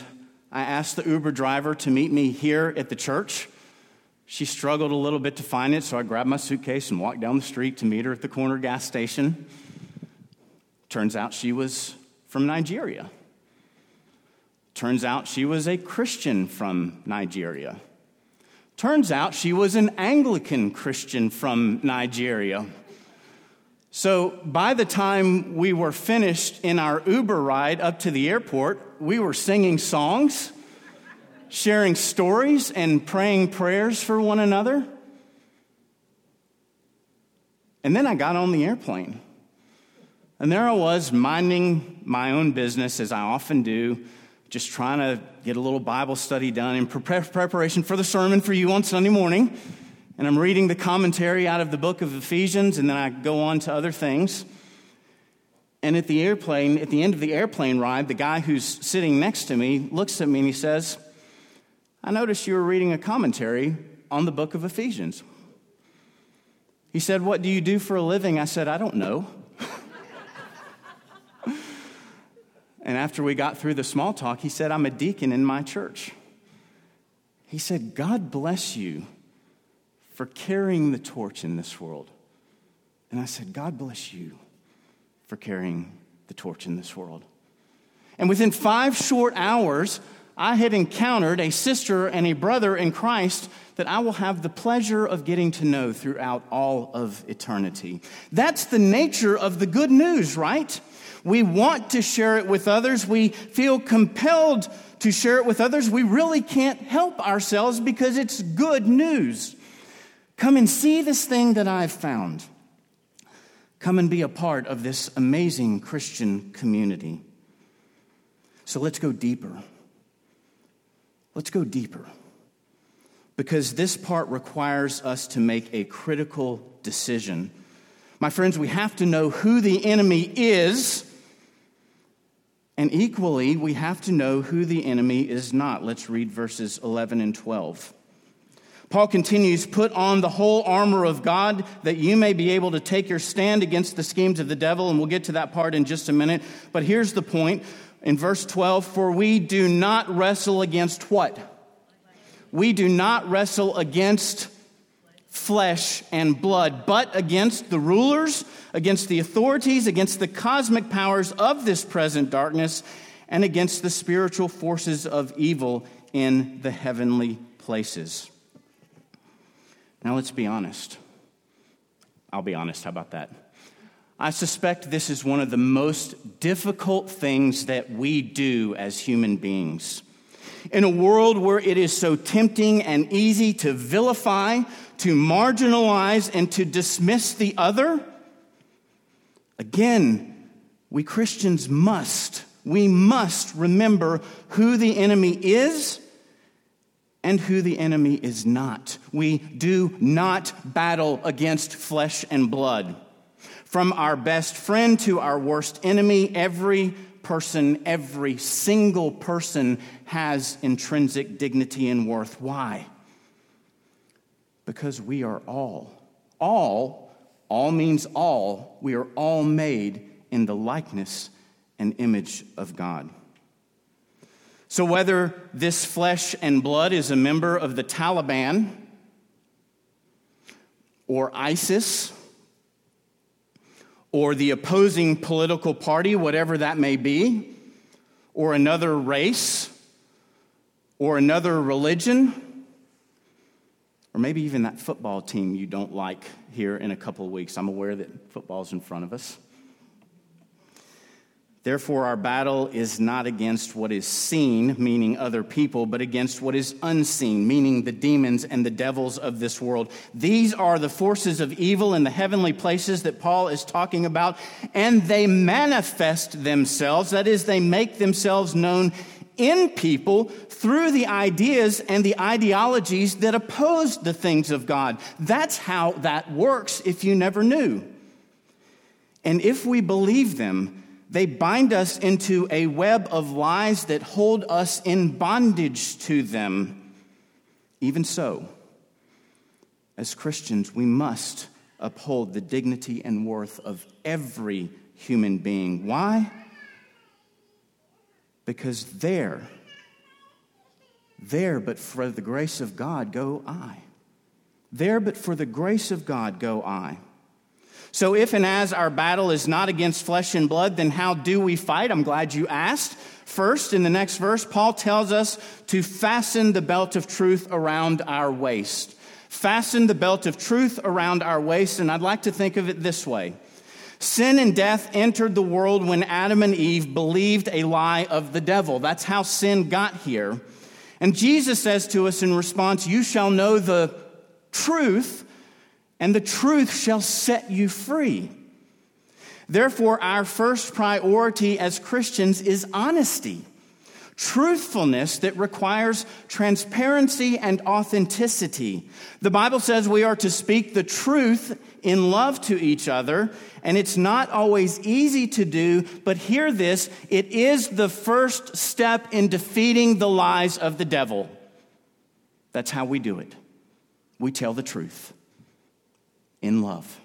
I 0.51 0.61
asked 0.61 0.95
the 0.95 1.07
Uber 1.07 1.31
driver 1.31 1.75
to 1.75 1.91
meet 1.91 2.11
me 2.11 2.31
here 2.31 2.73
at 2.75 2.89
the 2.89 2.95
church. 2.95 3.47
She 4.25 4.45
struggled 4.45 4.91
a 4.91 4.95
little 4.95 5.19
bit 5.19 5.35
to 5.37 5.43
find 5.43 5.73
it, 5.75 5.83
so 5.83 5.97
I 5.97 6.03
grabbed 6.03 6.29
my 6.29 6.37
suitcase 6.37 6.91
and 6.91 6.99
walked 6.99 7.19
down 7.19 7.37
the 7.37 7.43
street 7.43 7.77
to 7.77 7.85
meet 7.85 8.05
her 8.05 8.11
at 8.11 8.21
the 8.21 8.27
corner 8.27 8.57
gas 8.57 8.83
station. 8.83 9.47
Turns 10.87 11.15
out 11.15 11.33
she 11.33 11.51
was 11.51 11.95
from 12.27 12.45
Nigeria. 12.47 13.09
Turns 14.73 15.03
out 15.03 15.27
she 15.27 15.45
was 15.45 15.67
a 15.67 15.77
Christian 15.77 16.47
from 16.47 17.03
Nigeria. 17.05 17.79
Turns 18.77 19.11
out 19.11 19.33
she 19.33 19.51
was 19.51 19.75
an 19.75 19.89
Anglican 19.97 20.71
Christian 20.71 21.29
from 21.29 21.79
Nigeria. 21.83 22.65
So 23.91 24.39
by 24.45 24.75
the 24.75 24.85
time 24.85 25.55
we 25.55 25.73
were 25.73 25.91
finished 25.91 26.59
in 26.63 26.77
our 26.77 27.01
Uber 27.07 27.41
ride 27.41 27.81
up 27.81 27.99
to 27.99 28.11
the 28.11 28.29
airport, 28.29 28.79
we 28.99 29.17
were 29.17 29.33
singing 29.33 29.79
songs, 29.79 30.51
sharing 31.49 31.95
stories, 31.95 32.69
and 32.69 33.05
praying 33.05 33.49
prayers 33.49 34.03
for 34.03 34.21
one 34.21 34.39
another. 34.39 34.85
And 37.83 37.95
then 37.95 38.05
I 38.05 38.13
got 38.13 38.35
on 38.35 38.51
the 38.51 38.65
airplane. 38.65 39.21
And 40.39 40.51
there 40.51 40.67
I 40.67 40.73
was, 40.73 41.11
minding 41.11 42.01
my 42.05 42.31
own 42.31 42.51
business, 42.51 42.99
as 42.99 43.11
I 43.11 43.21
often 43.21 43.63
do, 43.63 44.05
just 44.49 44.69
trying 44.69 44.99
to 44.99 45.21
get 45.43 45.57
a 45.57 45.59
little 45.59 45.79
Bible 45.79 46.15
study 46.15 46.51
done 46.51 46.75
in 46.75 46.85
preparation 46.87 47.83
for 47.83 47.97
the 47.97 48.03
sermon 48.03 48.39
for 48.39 48.53
you 48.53 48.71
on 48.71 48.83
Sunday 48.83 49.09
morning. 49.09 49.57
And 50.19 50.27
I'm 50.27 50.37
reading 50.37 50.67
the 50.67 50.75
commentary 50.75 51.47
out 51.47 51.61
of 51.61 51.71
the 51.71 51.77
book 51.77 52.01
of 52.01 52.13
Ephesians, 52.13 52.77
and 52.77 52.89
then 52.89 52.97
I 52.97 53.09
go 53.09 53.39
on 53.39 53.59
to 53.59 53.73
other 53.73 53.93
things. 53.93 54.43
And 55.81 55.95
at 55.95 56.07
the 56.07 56.21
airplane, 56.21 56.77
at 56.77 56.89
the 56.89 57.01
end 57.03 57.13
of 57.13 57.21
the 57.21 57.33
airplane 57.33 57.79
ride, 57.79 58.09
the 58.09 58.13
guy 58.13 58.41
who's 58.41 58.65
sitting 58.65 59.21
next 59.21 59.45
to 59.45 59.55
me 59.55 59.87
looks 59.93 60.19
at 60.19 60.27
me 60.27 60.39
and 60.39 60.45
he 60.45 60.51
says, 60.51 60.97
I 62.03 62.11
noticed 62.11 62.47
you 62.47 62.55
were 62.55 62.63
reading 62.63 62.91
a 62.91 62.97
commentary 62.97 63.77
on 64.11 64.25
the 64.25 64.31
book 64.33 64.55
of 64.55 64.65
Ephesians. 64.65 65.23
He 66.91 66.99
said, 66.99 67.21
What 67.21 67.41
do 67.41 67.47
you 67.47 67.61
do 67.61 67.79
for 67.79 67.95
a 67.95 68.01
living? 68.01 68.39
I 68.39 68.45
said, 68.45 68.67
I 68.67 68.77
don't 68.77 68.95
know. 68.95 69.25
And 72.81 72.97
after 72.97 73.21
we 73.21 73.35
got 73.35 73.57
through 73.57 73.75
the 73.75 73.83
small 73.83 74.13
talk, 74.13 74.39
he 74.39 74.49
said, 74.49 74.71
I'm 74.71 74.85
a 74.85 74.89
deacon 74.89 75.31
in 75.31 75.45
my 75.45 75.61
church. 75.61 76.11
He 77.45 77.57
said, 77.57 77.93
God 77.93 78.31
bless 78.31 78.75
you 78.75 79.05
for 80.19 80.25
carrying 80.25 80.91
the 80.91 80.99
torch 80.99 81.45
in 81.45 81.55
this 81.55 81.79
world. 81.79 82.11
And 83.09 83.21
I 83.21 83.23
said, 83.23 83.53
God 83.53 83.77
bless 83.77 84.13
you 84.13 84.37
for 85.27 85.37
carrying 85.37 85.97
the 86.27 86.33
torch 86.33 86.65
in 86.65 86.75
this 86.75 86.97
world. 86.97 87.23
And 88.17 88.27
within 88.27 88.51
five 88.51 88.97
short 88.97 89.31
hours, 89.37 90.01
I 90.35 90.55
had 90.55 90.73
encountered 90.73 91.39
a 91.39 91.51
sister 91.51 92.07
and 92.07 92.27
a 92.27 92.33
brother 92.33 92.75
in 92.75 92.91
Christ 92.91 93.49
that 93.77 93.87
I 93.87 93.99
will 93.99 94.11
have 94.11 94.41
the 94.41 94.49
pleasure 94.49 95.05
of 95.05 95.23
getting 95.23 95.51
to 95.51 95.63
know 95.63 95.93
throughout 95.93 96.43
all 96.51 96.91
of 96.93 97.23
eternity. 97.29 98.01
That's 98.29 98.65
the 98.65 98.77
nature 98.77 99.37
of 99.37 99.59
the 99.59 99.67
good 99.67 99.89
news, 99.89 100.35
right? 100.35 100.81
We 101.23 101.43
want 101.43 101.91
to 101.91 102.01
share 102.01 102.37
it 102.37 102.45
with 102.45 102.67
others. 102.67 103.07
We 103.07 103.29
feel 103.29 103.79
compelled 103.79 104.67
to 104.99 105.13
share 105.13 105.37
it 105.37 105.45
with 105.45 105.61
others. 105.61 105.89
We 105.89 106.03
really 106.03 106.41
can't 106.41 106.81
help 106.81 107.25
ourselves 107.25 107.79
because 107.79 108.17
it's 108.17 108.41
good 108.41 108.85
news. 108.85 109.55
Come 110.39 110.55
and 110.55 110.69
see 110.69 111.01
this 111.01 111.25
thing 111.25 111.53
that 111.53 111.67
I've 111.67 111.91
found. 111.91 112.43
Come 113.79 113.99
and 113.99 114.09
be 114.09 114.21
a 114.21 114.29
part 114.29 114.67
of 114.67 114.83
this 114.83 115.11
amazing 115.15 115.81
Christian 115.81 116.51
community. 116.53 117.21
So 118.63 118.79
let's 118.79 118.99
go 118.99 119.11
deeper. 119.11 119.61
Let's 121.35 121.49
go 121.49 121.63
deeper. 121.63 122.05
Because 123.35 123.75
this 123.75 123.97
part 123.97 124.29
requires 124.29 125.01
us 125.01 125.27
to 125.27 125.39
make 125.39 125.73
a 125.73 125.83
critical 125.83 126.65
decision. 126.83 127.51
My 128.19 128.29
friends, 128.29 128.57
we 128.57 128.69
have 128.69 128.95
to 128.95 129.05
know 129.05 129.29
who 129.29 129.59
the 129.59 129.85
enemy 129.85 130.21
is 130.23 131.05
and 132.79 132.93
equally, 132.93 133.57
we 133.57 133.73
have 133.73 133.99
to 134.03 134.13
know 134.13 134.41
who 134.41 134.63
the 134.63 134.85
enemy 134.85 135.29
is 135.29 135.51
not. 135.51 135.83
Let's 135.83 136.09
read 136.09 136.31
verses 136.31 136.79
11 136.81 137.19
and 137.19 137.35
12. 137.35 137.93
Paul 138.89 139.07
continues, 139.07 139.67
Put 139.67 139.91
on 139.91 140.21
the 140.21 140.29
whole 140.29 140.63
armor 140.63 141.05
of 141.05 141.21
God 141.21 141.63
that 141.83 141.97
you 141.97 142.17
may 142.17 142.33
be 142.33 142.51
able 142.51 142.71
to 142.71 142.79
take 142.79 143.07
your 143.07 143.19
stand 143.19 143.61
against 143.61 143.95
the 143.95 144.03
schemes 144.03 144.39
of 144.39 144.47
the 144.47 144.55
devil. 144.55 144.89
And 144.89 144.97
we'll 144.97 145.07
get 145.07 145.25
to 145.25 145.33
that 145.33 145.53
part 145.53 145.75
in 145.75 145.85
just 145.85 146.09
a 146.09 146.13
minute. 146.13 146.41
But 146.71 146.83
here's 146.83 147.13
the 147.13 147.21
point 147.21 147.63
in 148.01 148.17
verse 148.17 148.45
12 148.45 148.85
For 148.85 149.11
we 149.11 149.39
do 149.39 149.67
not 149.67 150.09
wrestle 150.09 150.61
against 150.61 151.11
what? 151.11 151.37
We 152.51 152.73
do 152.73 152.89
not 152.89 153.29
wrestle 153.29 153.77
against 153.77 154.49
flesh 155.27 156.03
and 156.11 156.41
blood, 156.41 156.87
but 156.87 157.15
against 157.15 157.69
the 157.69 157.79
rulers, 157.79 158.43
against 158.73 159.07
the 159.07 159.19
authorities, 159.19 159.85
against 159.85 160.19
the 160.19 160.27
cosmic 160.27 160.89
powers 160.89 161.31
of 161.31 161.65
this 161.65 161.85
present 161.85 162.31
darkness, 162.31 162.81
and 163.27 163.43
against 163.43 163.83
the 163.83 163.91
spiritual 163.91 164.47
forces 164.47 165.05
of 165.05 165.31
evil 165.37 165.85
in 166.11 166.59
the 166.63 166.71
heavenly 166.71 167.37
places. 167.59 168.31
Now, 170.03 170.15
let's 170.15 170.31
be 170.31 170.47
honest. 170.47 170.97
I'll 172.31 172.41
be 172.41 172.55
honest. 172.55 172.83
How 172.83 172.89
about 172.89 173.11
that? 173.11 173.29
I 174.19 174.31
suspect 174.31 174.91
this 174.91 175.09
is 175.09 175.23
one 175.23 175.39
of 175.39 175.49
the 175.49 175.57
most 175.57 176.39
difficult 176.39 177.09
things 177.09 177.67
that 177.67 177.89
we 177.89 178.21
do 178.21 178.75
as 178.75 178.99
human 178.99 179.37
beings. 179.37 180.03
In 180.71 180.83
a 180.83 180.89
world 180.89 181.37
where 181.37 181.59
it 181.59 181.77
is 181.77 181.95
so 181.95 182.15
tempting 182.15 182.83
and 182.83 183.11
easy 183.13 183.53
to 183.55 183.73
vilify, 183.73 184.61
to 184.99 185.15
marginalize, 185.15 186.29
and 186.33 186.51
to 186.51 186.65
dismiss 186.65 187.33
the 187.33 187.53
other, 187.57 188.03
again, 189.57 190.49
we 190.89 191.03
Christians 191.03 191.69
must, 191.69 192.43
we 192.65 192.87
must 192.87 193.55
remember 193.55 194.21
who 194.49 194.75
the 194.75 194.97
enemy 194.97 195.31
is 195.31 195.99
and 197.23 197.39
who 197.39 197.61
the 197.61 197.77
enemy 197.79 198.15
is 198.15 198.45
not. 198.45 198.97
We 199.11 199.37
do 199.37 199.95
not 199.99 200.53
battle 200.65 201.19
against 201.23 201.75
flesh 201.75 202.25
and 202.29 202.49
blood. 202.49 202.95
From 203.65 203.93
our 203.93 204.15
best 204.15 204.55
friend 204.55 204.99
to 205.01 205.19
our 205.19 205.37
worst 205.37 205.79
enemy, 205.83 206.33
every 206.35 206.93
person, 207.23 207.81
every 207.85 208.37
single 208.37 209.11
person 209.11 209.79
has 210.05 210.57
intrinsic 210.61 211.37
dignity 211.37 211.89
and 211.89 212.07
worth. 212.07 212.41
Why? 212.41 212.87
Because 214.65 215.01
we 215.01 215.23
are 215.23 215.41
all, 215.45 215.91
all, 216.39 217.11
all 217.49 217.71
means 217.71 218.05
all, 218.13 218.77
we 218.81 218.95
are 218.95 219.07
all 219.15 219.43
made 219.43 220.09
in 220.31 220.45
the 220.45 220.55
likeness 220.55 221.29
and 221.77 221.95
image 221.97 222.45
of 222.57 222.75
God. 222.75 223.09
So, 224.71 224.85
whether 224.85 225.33
this 225.51 225.83
flesh 225.83 226.35
and 226.43 226.61
blood 226.61 226.93
is 226.93 227.09
a 227.09 227.15
member 227.15 227.57
of 227.57 227.75
the 227.75 227.83
Taliban 227.83 228.69
or 231.07 231.31
ISIS, 231.33 232.13
or 234.11 234.35
the 234.35 234.51
opposing 234.51 235.15
political 235.15 235.73
party, 235.73 236.15
whatever 236.15 236.55
that 236.59 236.77
may 236.77 236.97
be, 236.97 237.49
or 238.35 238.53
another 238.53 238.95
race, 238.95 239.71
or 240.99 241.17
another 241.17 241.59
religion, 241.59 242.65
or 244.13 244.19
maybe 244.19 244.43
even 244.43 244.63
that 244.63 244.79
football 244.79 245.19
team 245.19 245.55
you 245.55 245.65
don't 245.65 245.95
like 245.95 246.23
here 246.51 246.77
in 246.77 246.91
a 246.91 246.95
couple 246.95 247.25
of 247.25 247.31
weeks. 247.31 247.57
I'm 247.57 247.67
aware 247.69 247.95
that 247.95 248.31
football's 248.31 248.71
in 248.71 248.81
front 248.81 249.03
of 249.03 249.13
us. 249.13 249.35
Therefore, 251.63 252.05
our 252.05 252.15
battle 252.15 252.67
is 252.67 253.01
not 253.01 253.27
against 253.27 253.75
what 253.75 253.91
is 253.91 254.07
seen, 254.07 254.75
meaning 254.77 255.17
other 255.17 255.43
people, 255.43 255.85
but 255.85 255.99
against 255.99 256.41
what 256.41 256.55
is 256.55 256.73
unseen, 256.81 257.45
meaning 257.47 257.83
the 257.83 257.91
demons 257.91 258.45
and 258.45 258.65
the 258.65 258.69
devils 258.69 259.17
of 259.17 259.39
this 259.39 259.61
world. 259.61 259.91
These 260.13 260.53
are 260.53 260.79
the 260.79 260.87
forces 260.87 261.41
of 261.41 261.51
evil 261.59 261.95
in 261.95 262.05
the 262.05 262.09
heavenly 262.09 262.53
places 262.53 263.03
that 263.03 263.19
Paul 263.19 263.49
is 263.49 263.65
talking 263.65 264.05
about, 264.05 264.37
and 264.73 265.03
they 265.03 265.27
manifest 265.27 266.43
themselves, 266.45 267.09
that 267.11 267.27
is, 267.27 267.43
they 267.43 267.59
make 267.59 267.97
themselves 267.97 268.55
known 268.55 268.93
in 269.35 269.69
people 269.69 270.25
through 270.25 270.91
the 270.91 271.07
ideas 271.07 271.81
and 271.81 272.05
the 272.05 272.19
ideologies 272.19 273.17
that 273.17 273.35
oppose 273.35 273.97
the 273.97 274.13
things 274.13 274.49
of 274.51 274.65
God. 274.65 274.97
That's 275.19 275.57
how 275.57 275.91
that 275.93 276.31
works 276.31 276.81
if 276.85 277.03
you 277.03 277.15
never 277.15 277.43
knew. 277.43 277.83
And 279.25 279.41
if 279.41 279.65
we 279.65 279.81
believe 279.81 280.37
them, 280.37 280.83
they 281.09 281.25
bind 281.25 281.73
us 281.73 281.97
into 281.97 282.47
a 282.51 282.67
web 282.67 283.07
of 283.11 283.31
lies 283.31 283.85
that 283.85 284.03
hold 284.03 284.45
us 284.47 284.81
in 284.83 285.17
bondage 285.17 285.97
to 285.99 286.21
them. 286.21 286.93
Even 287.81 288.03
so, 288.03 288.47
as 289.97 290.13
Christians, 290.13 290.73
we 290.75 290.85
must 290.85 291.47
uphold 291.79 292.33
the 292.33 292.41
dignity 292.41 293.03
and 293.03 293.25
worth 293.25 293.59
of 293.61 293.85
every 294.05 294.69
human 294.93 295.39
being. 295.39 295.87
Why? 295.87 296.31
Because 298.45 298.85
there, 298.85 299.47
there, 301.17 301.59
but 301.59 301.79
for 301.79 302.09
the 302.09 302.21
grace 302.21 302.61
of 302.61 302.75
God, 302.75 303.11
go 303.11 303.43
I. 303.47 303.77
There, 304.71 304.99
but 304.99 305.17
for 305.17 305.35
the 305.35 305.45
grace 305.45 305.89
of 305.89 306.05
God, 306.05 306.39
go 306.39 306.61
I. 306.63 306.99
So, 307.91 308.15
if 308.15 308.33
and 308.33 308.45
as 308.45 308.71
our 308.71 308.89
battle 308.89 309.31
is 309.31 309.47
not 309.47 309.69
against 309.69 310.05
flesh 310.05 310.35
and 310.35 310.47
blood, 310.47 310.77
then 310.77 310.91
how 310.91 311.13
do 311.13 311.39
we 311.39 311.55
fight? 311.55 311.91
I'm 311.91 312.03
glad 312.03 312.33
you 312.33 312.47
asked. 312.47 312.93
First, 313.25 313.73
in 313.73 313.83
the 313.83 313.89
next 313.89 314.17
verse, 314.17 314.45
Paul 314.45 314.73
tells 314.73 315.11
us 315.11 315.37
to 315.67 315.83
fasten 315.83 316.53
the 316.53 316.61
belt 316.61 316.95
of 316.95 317.07
truth 317.07 317.47
around 317.51 318.01
our 318.01 318.31
waist. 318.31 318.95
Fasten 319.29 319.87
the 319.87 319.95
belt 319.95 320.25
of 320.25 320.37
truth 320.37 320.79
around 320.83 321.21
our 321.21 321.39
waist, 321.39 321.79
and 321.79 321.91
I'd 321.91 322.01
like 322.01 322.23
to 322.23 322.31
think 322.31 322.57
of 322.57 322.69
it 322.69 322.81
this 322.81 323.05
way 323.05 323.33
Sin 323.99 324.39
and 324.39 324.55
death 324.55 324.89
entered 324.93 325.35
the 325.35 325.41
world 325.41 325.85
when 325.85 326.03
Adam 326.03 326.41
and 326.41 326.55
Eve 326.55 326.93
believed 326.93 327.49
a 327.51 327.63
lie 327.63 328.05
of 328.05 328.31
the 328.33 328.41
devil. 328.41 328.79
That's 328.79 329.03
how 329.03 329.23
sin 329.23 329.67
got 329.69 329.93
here. 329.97 330.39
And 331.01 331.15
Jesus 331.15 331.61
says 331.61 331.87
to 331.89 332.07
us 332.07 332.23
in 332.23 332.33
response, 332.33 332.87
You 332.87 333.03
shall 333.03 333.29
know 333.29 333.59
the 333.59 333.93
truth 334.51 335.25
and 335.99 336.15
the 336.15 336.21
truth 336.21 336.75
shall 336.75 337.01
set 337.01 337.51
you 337.51 337.67
free. 337.67 338.29
Therefore, 339.49 340.01
our 340.01 340.25
first 340.25 340.73
priority 340.75 341.57
as 341.59 341.79
Christians 341.79 342.39
is 342.41 342.67
honesty, 342.71 343.43
truthfulness 344.15 345.19
that 345.19 345.35
requires 345.37 346.05
transparency 346.27 347.37
and 347.37 347.61
authenticity. 347.61 348.87
The 349.21 349.31
Bible 349.31 349.59
says 349.59 349.89
we 349.89 350.03
are 350.03 350.15
to 350.17 350.29
speak 350.29 350.73
the 350.73 350.83
truth 350.83 351.59
in 351.81 352.11
love 352.11 352.39
to 352.41 352.61
each 352.61 352.87
other, 352.87 353.31
and 353.63 353.75
it's 353.75 353.97
not 353.97 354.29
always 354.29 354.79
easy 354.81 355.27
to 355.27 355.45
do, 355.45 355.83
but 356.03 356.17
hear 356.17 356.51
this 356.51 356.89
it 357.09 357.27
is 357.27 357.69
the 357.69 357.89
first 357.89 358.55
step 358.55 359.07
in 359.11 359.29
defeating 359.29 359.97
the 359.97 360.09
lies 360.09 360.57
of 360.59 360.77
the 360.77 360.85
devil. 360.85 361.27
That's 362.51 362.71
how 362.71 362.85
we 362.85 362.99
do 362.99 363.19
it. 363.19 363.33
We 364.19 364.31
tell 364.31 364.53
the 364.53 364.63
truth 364.63 365.13
in 366.41 366.61
love. 366.61 366.99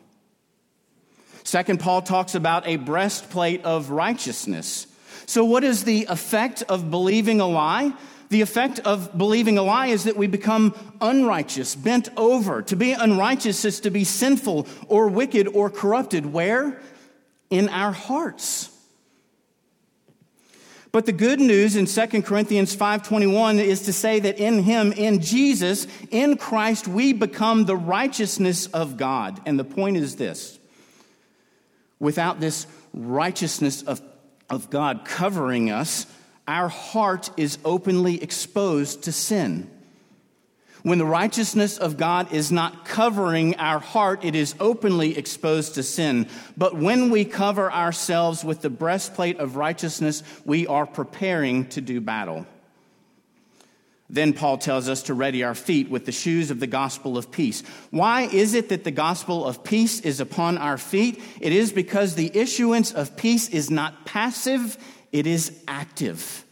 Second, 1.43 1.81
Paul 1.81 2.03
talks 2.03 2.35
about 2.35 2.67
a 2.67 2.77
breastplate 2.77 3.65
of 3.65 3.91
righteousness. 3.91 4.87
So, 5.27 5.45
what 5.45 5.65
is 5.65 5.85
the 5.85 6.07
effect 6.09 6.63
of 6.63 6.91
believing 6.91 7.41
a 7.41 7.47
lie? 7.47 7.93
The 8.31 8.41
effect 8.41 8.81
of 8.81 9.17
believing 9.17 9.59
a 9.59 9.63
lie 9.63 9.89
is 9.89 10.05
that 10.05 10.17
we 10.17 10.27
become 10.27 10.75
unrighteous, 11.01 11.77
bent 11.77 12.09
over. 12.17 12.63
To 12.63 12.77
be 12.77 12.93
unrighteous 12.93 13.65
is 13.65 13.81
to 13.81 13.91
be 13.91 14.05
sinful 14.05 14.67
or 14.89 15.09
wicked 15.09 15.47
or 15.49 15.71
corrupted. 15.71 16.33
Where? 16.33 16.81
In 17.51 17.69
our 17.69 17.93
hearts. 17.93 18.74
But 20.95 21.07
the 21.07 21.13
good 21.13 21.41
news 21.41 21.75
in 21.75 21.87
2 21.87 22.23
Corinthians 22.23 22.73
5:21 22.73 23.59
is 23.59 23.81
to 23.81 23.93
say 23.93 24.21
that 24.21 24.39
in 24.39 24.63
him 24.63 24.93
in 24.93 25.19
Jesus 25.19 25.89
in 26.13 26.37
Christ 26.37 26.87
we 26.87 27.13
become 27.13 27.65
the 27.65 27.75
righteousness 27.75 28.67
of 28.67 28.97
God. 28.97 29.41
And 29.45 29.59
the 29.59 29.65
point 29.65 29.97
is 29.97 30.15
this. 30.15 30.57
Without 31.99 32.39
this 32.39 32.69
righteousness 32.93 33.83
of, 33.83 34.01
of 34.49 34.71
God 34.71 35.05
covering 35.05 35.69
us, 35.69 36.07
our 36.47 36.69
heart 36.69 37.29
is 37.37 37.59
openly 37.65 38.23
exposed 38.23 39.03
to 39.03 39.11
sin. 39.11 39.69
When 40.85 40.99
the 40.99 41.07
righteousness 41.07 41.79
of 41.79 41.97
God 41.97 42.31
is 42.31 42.53
not 42.53 42.85
covering 42.85 43.57
our 43.57 43.79
heart, 43.79 44.23
it 44.23 44.35
is 44.35 44.55
openly 44.61 45.17
exposed 45.17 45.77
to 45.77 45.83
sin. 45.83 46.29
But 46.59 46.77
when 46.77 47.09
we 47.09 47.25
cover 47.25 47.73
ourselves 47.73 48.45
with 48.45 48.61
the 48.61 48.69
breastplate 48.69 49.39
of 49.39 49.57
righteousness, 49.57 50.23
we 50.45 50.67
are 50.67 50.85
preparing 50.85 51.69
to 51.71 51.81
do 51.81 52.03
battle. 52.03 52.45
Then 54.11 54.35
Paul 54.35 54.59
tells 54.59 54.91
us 54.91 55.05
to 55.05 55.15
ready 55.15 55.43
our 55.43 55.55
feet 55.55 55.89
with 55.89 56.05
the 56.05 56.13
shoes 56.13 56.51
of 56.51 56.61
the 56.61 56.67
gospel 56.67 57.17
of 57.17 57.31
peace. 57.31 57.63
Why 57.91 58.25
is 58.25 58.53
it 58.53 58.69
that 58.69 58.85
the 58.85 58.91
gospel 58.91 59.47
of 59.47 59.65
peace 59.65 60.01
is 60.01 60.21
upon 60.21 60.59
our 60.59 60.77
feet? 60.77 61.23
It 61.41 61.55
is 61.55 61.73
because 61.73 62.15
the 62.15 62.31
issuance 62.37 62.93
of 62.93 63.17
peace 63.17 63.49
is 63.49 63.71
not 63.71 64.05
passive, 64.05 64.77
it 65.13 65.27
is 65.27 65.59
active. 65.67 66.44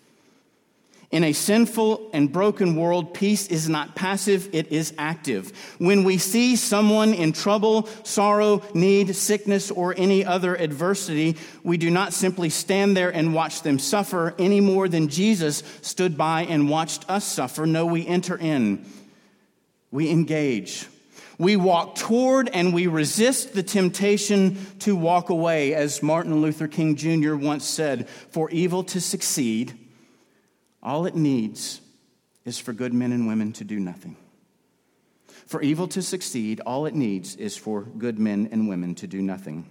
In 1.12 1.24
a 1.24 1.34
sinful 1.34 2.08
and 2.14 2.32
broken 2.32 2.74
world, 2.74 3.12
peace 3.12 3.46
is 3.48 3.68
not 3.68 3.94
passive, 3.94 4.48
it 4.54 4.72
is 4.72 4.94
active. 4.96 5.52
When 5.76 6.04
we 6.04 6.16
see 6.16 6.56
someone 6.56 7.12
in 7.12 7.34
trouble, 7.34 7.86
sorrow, 8.02 8.62
need, 8.72 9.14
sickness, 9.14 9.70
or 9.70 9.94
any 9.94 10.24
other 10.24 10.56
adversity, 10.56 11.36
we 11.62 11.76
do 11.76 11.90
not 11.90 12.14
simply 12.14 12.48
stand 12.48 12.96
there 12.96 13.10
and 13.10 13.34
watch 13.34 13.60
them 13.60 13.78
suffer 13.78 14.34
any 14.38 14.62
more 14.62 14.88
than 14.88 15.08
Jesus 15.08 15.62
stood 15.82 16.16
by 16.16 16.44
and 16.44 16.70
watched 16.70 17.04
us 17.10 17.26
suffer. 17.26 17.66
No, 17.66 17.84
we 17.84 18.06
enter 18.06 18.38
in, 18.38 18.86
we 19.90 20.08
engage. 20.08 20.86
We 21.36 21.56
walk 21.56 21.96
toward 21.96 22.48
and 22.48 22.72
we 22.72 22.86
resist 22.86 23.52
the 23.52 23.62
temptation 23.62 24.64
to 24.78 24.96
walk 24.96 25.28
away, 25.28 25.74
as 25.74 26.02
Martin 26.02 26.40
Luther 26.40 26.68
King 26.68 26.96
Jr. 26.96 27.34
once 27.34 27.66
said 27.66 28.08
for 28.08 28.48
evil 28.48 28.82
to 28.84 29.00
succeed, 29.00 29.78
all 30.82 31.06
it 31.06 31.14
needs 31.14 31.80
is 32.44 32.58
for 32.58 32.72
good 32.72 32.92
men 32.92 33.12
and 33.12 33.26
women 33.26 33.52
to 33.54 33.64
do 33.64 33.78
nothing. 33.78 34.16
For 35.46 35.62
evil 35.62 35.88
to 35.88 36.02
succeed, 36.02 36.60
all 36.60 36.86
it 36.86 36.94
needs 36.94 37.36
is 37.36 37.56
for 37.56 37.82
good 37.82 38.18
men 38.18 38.48
and 38.52 38.68
women 38.68 38.94
to 38.96 39.06
do 39.06 39.20
nothing. 39.22 39.66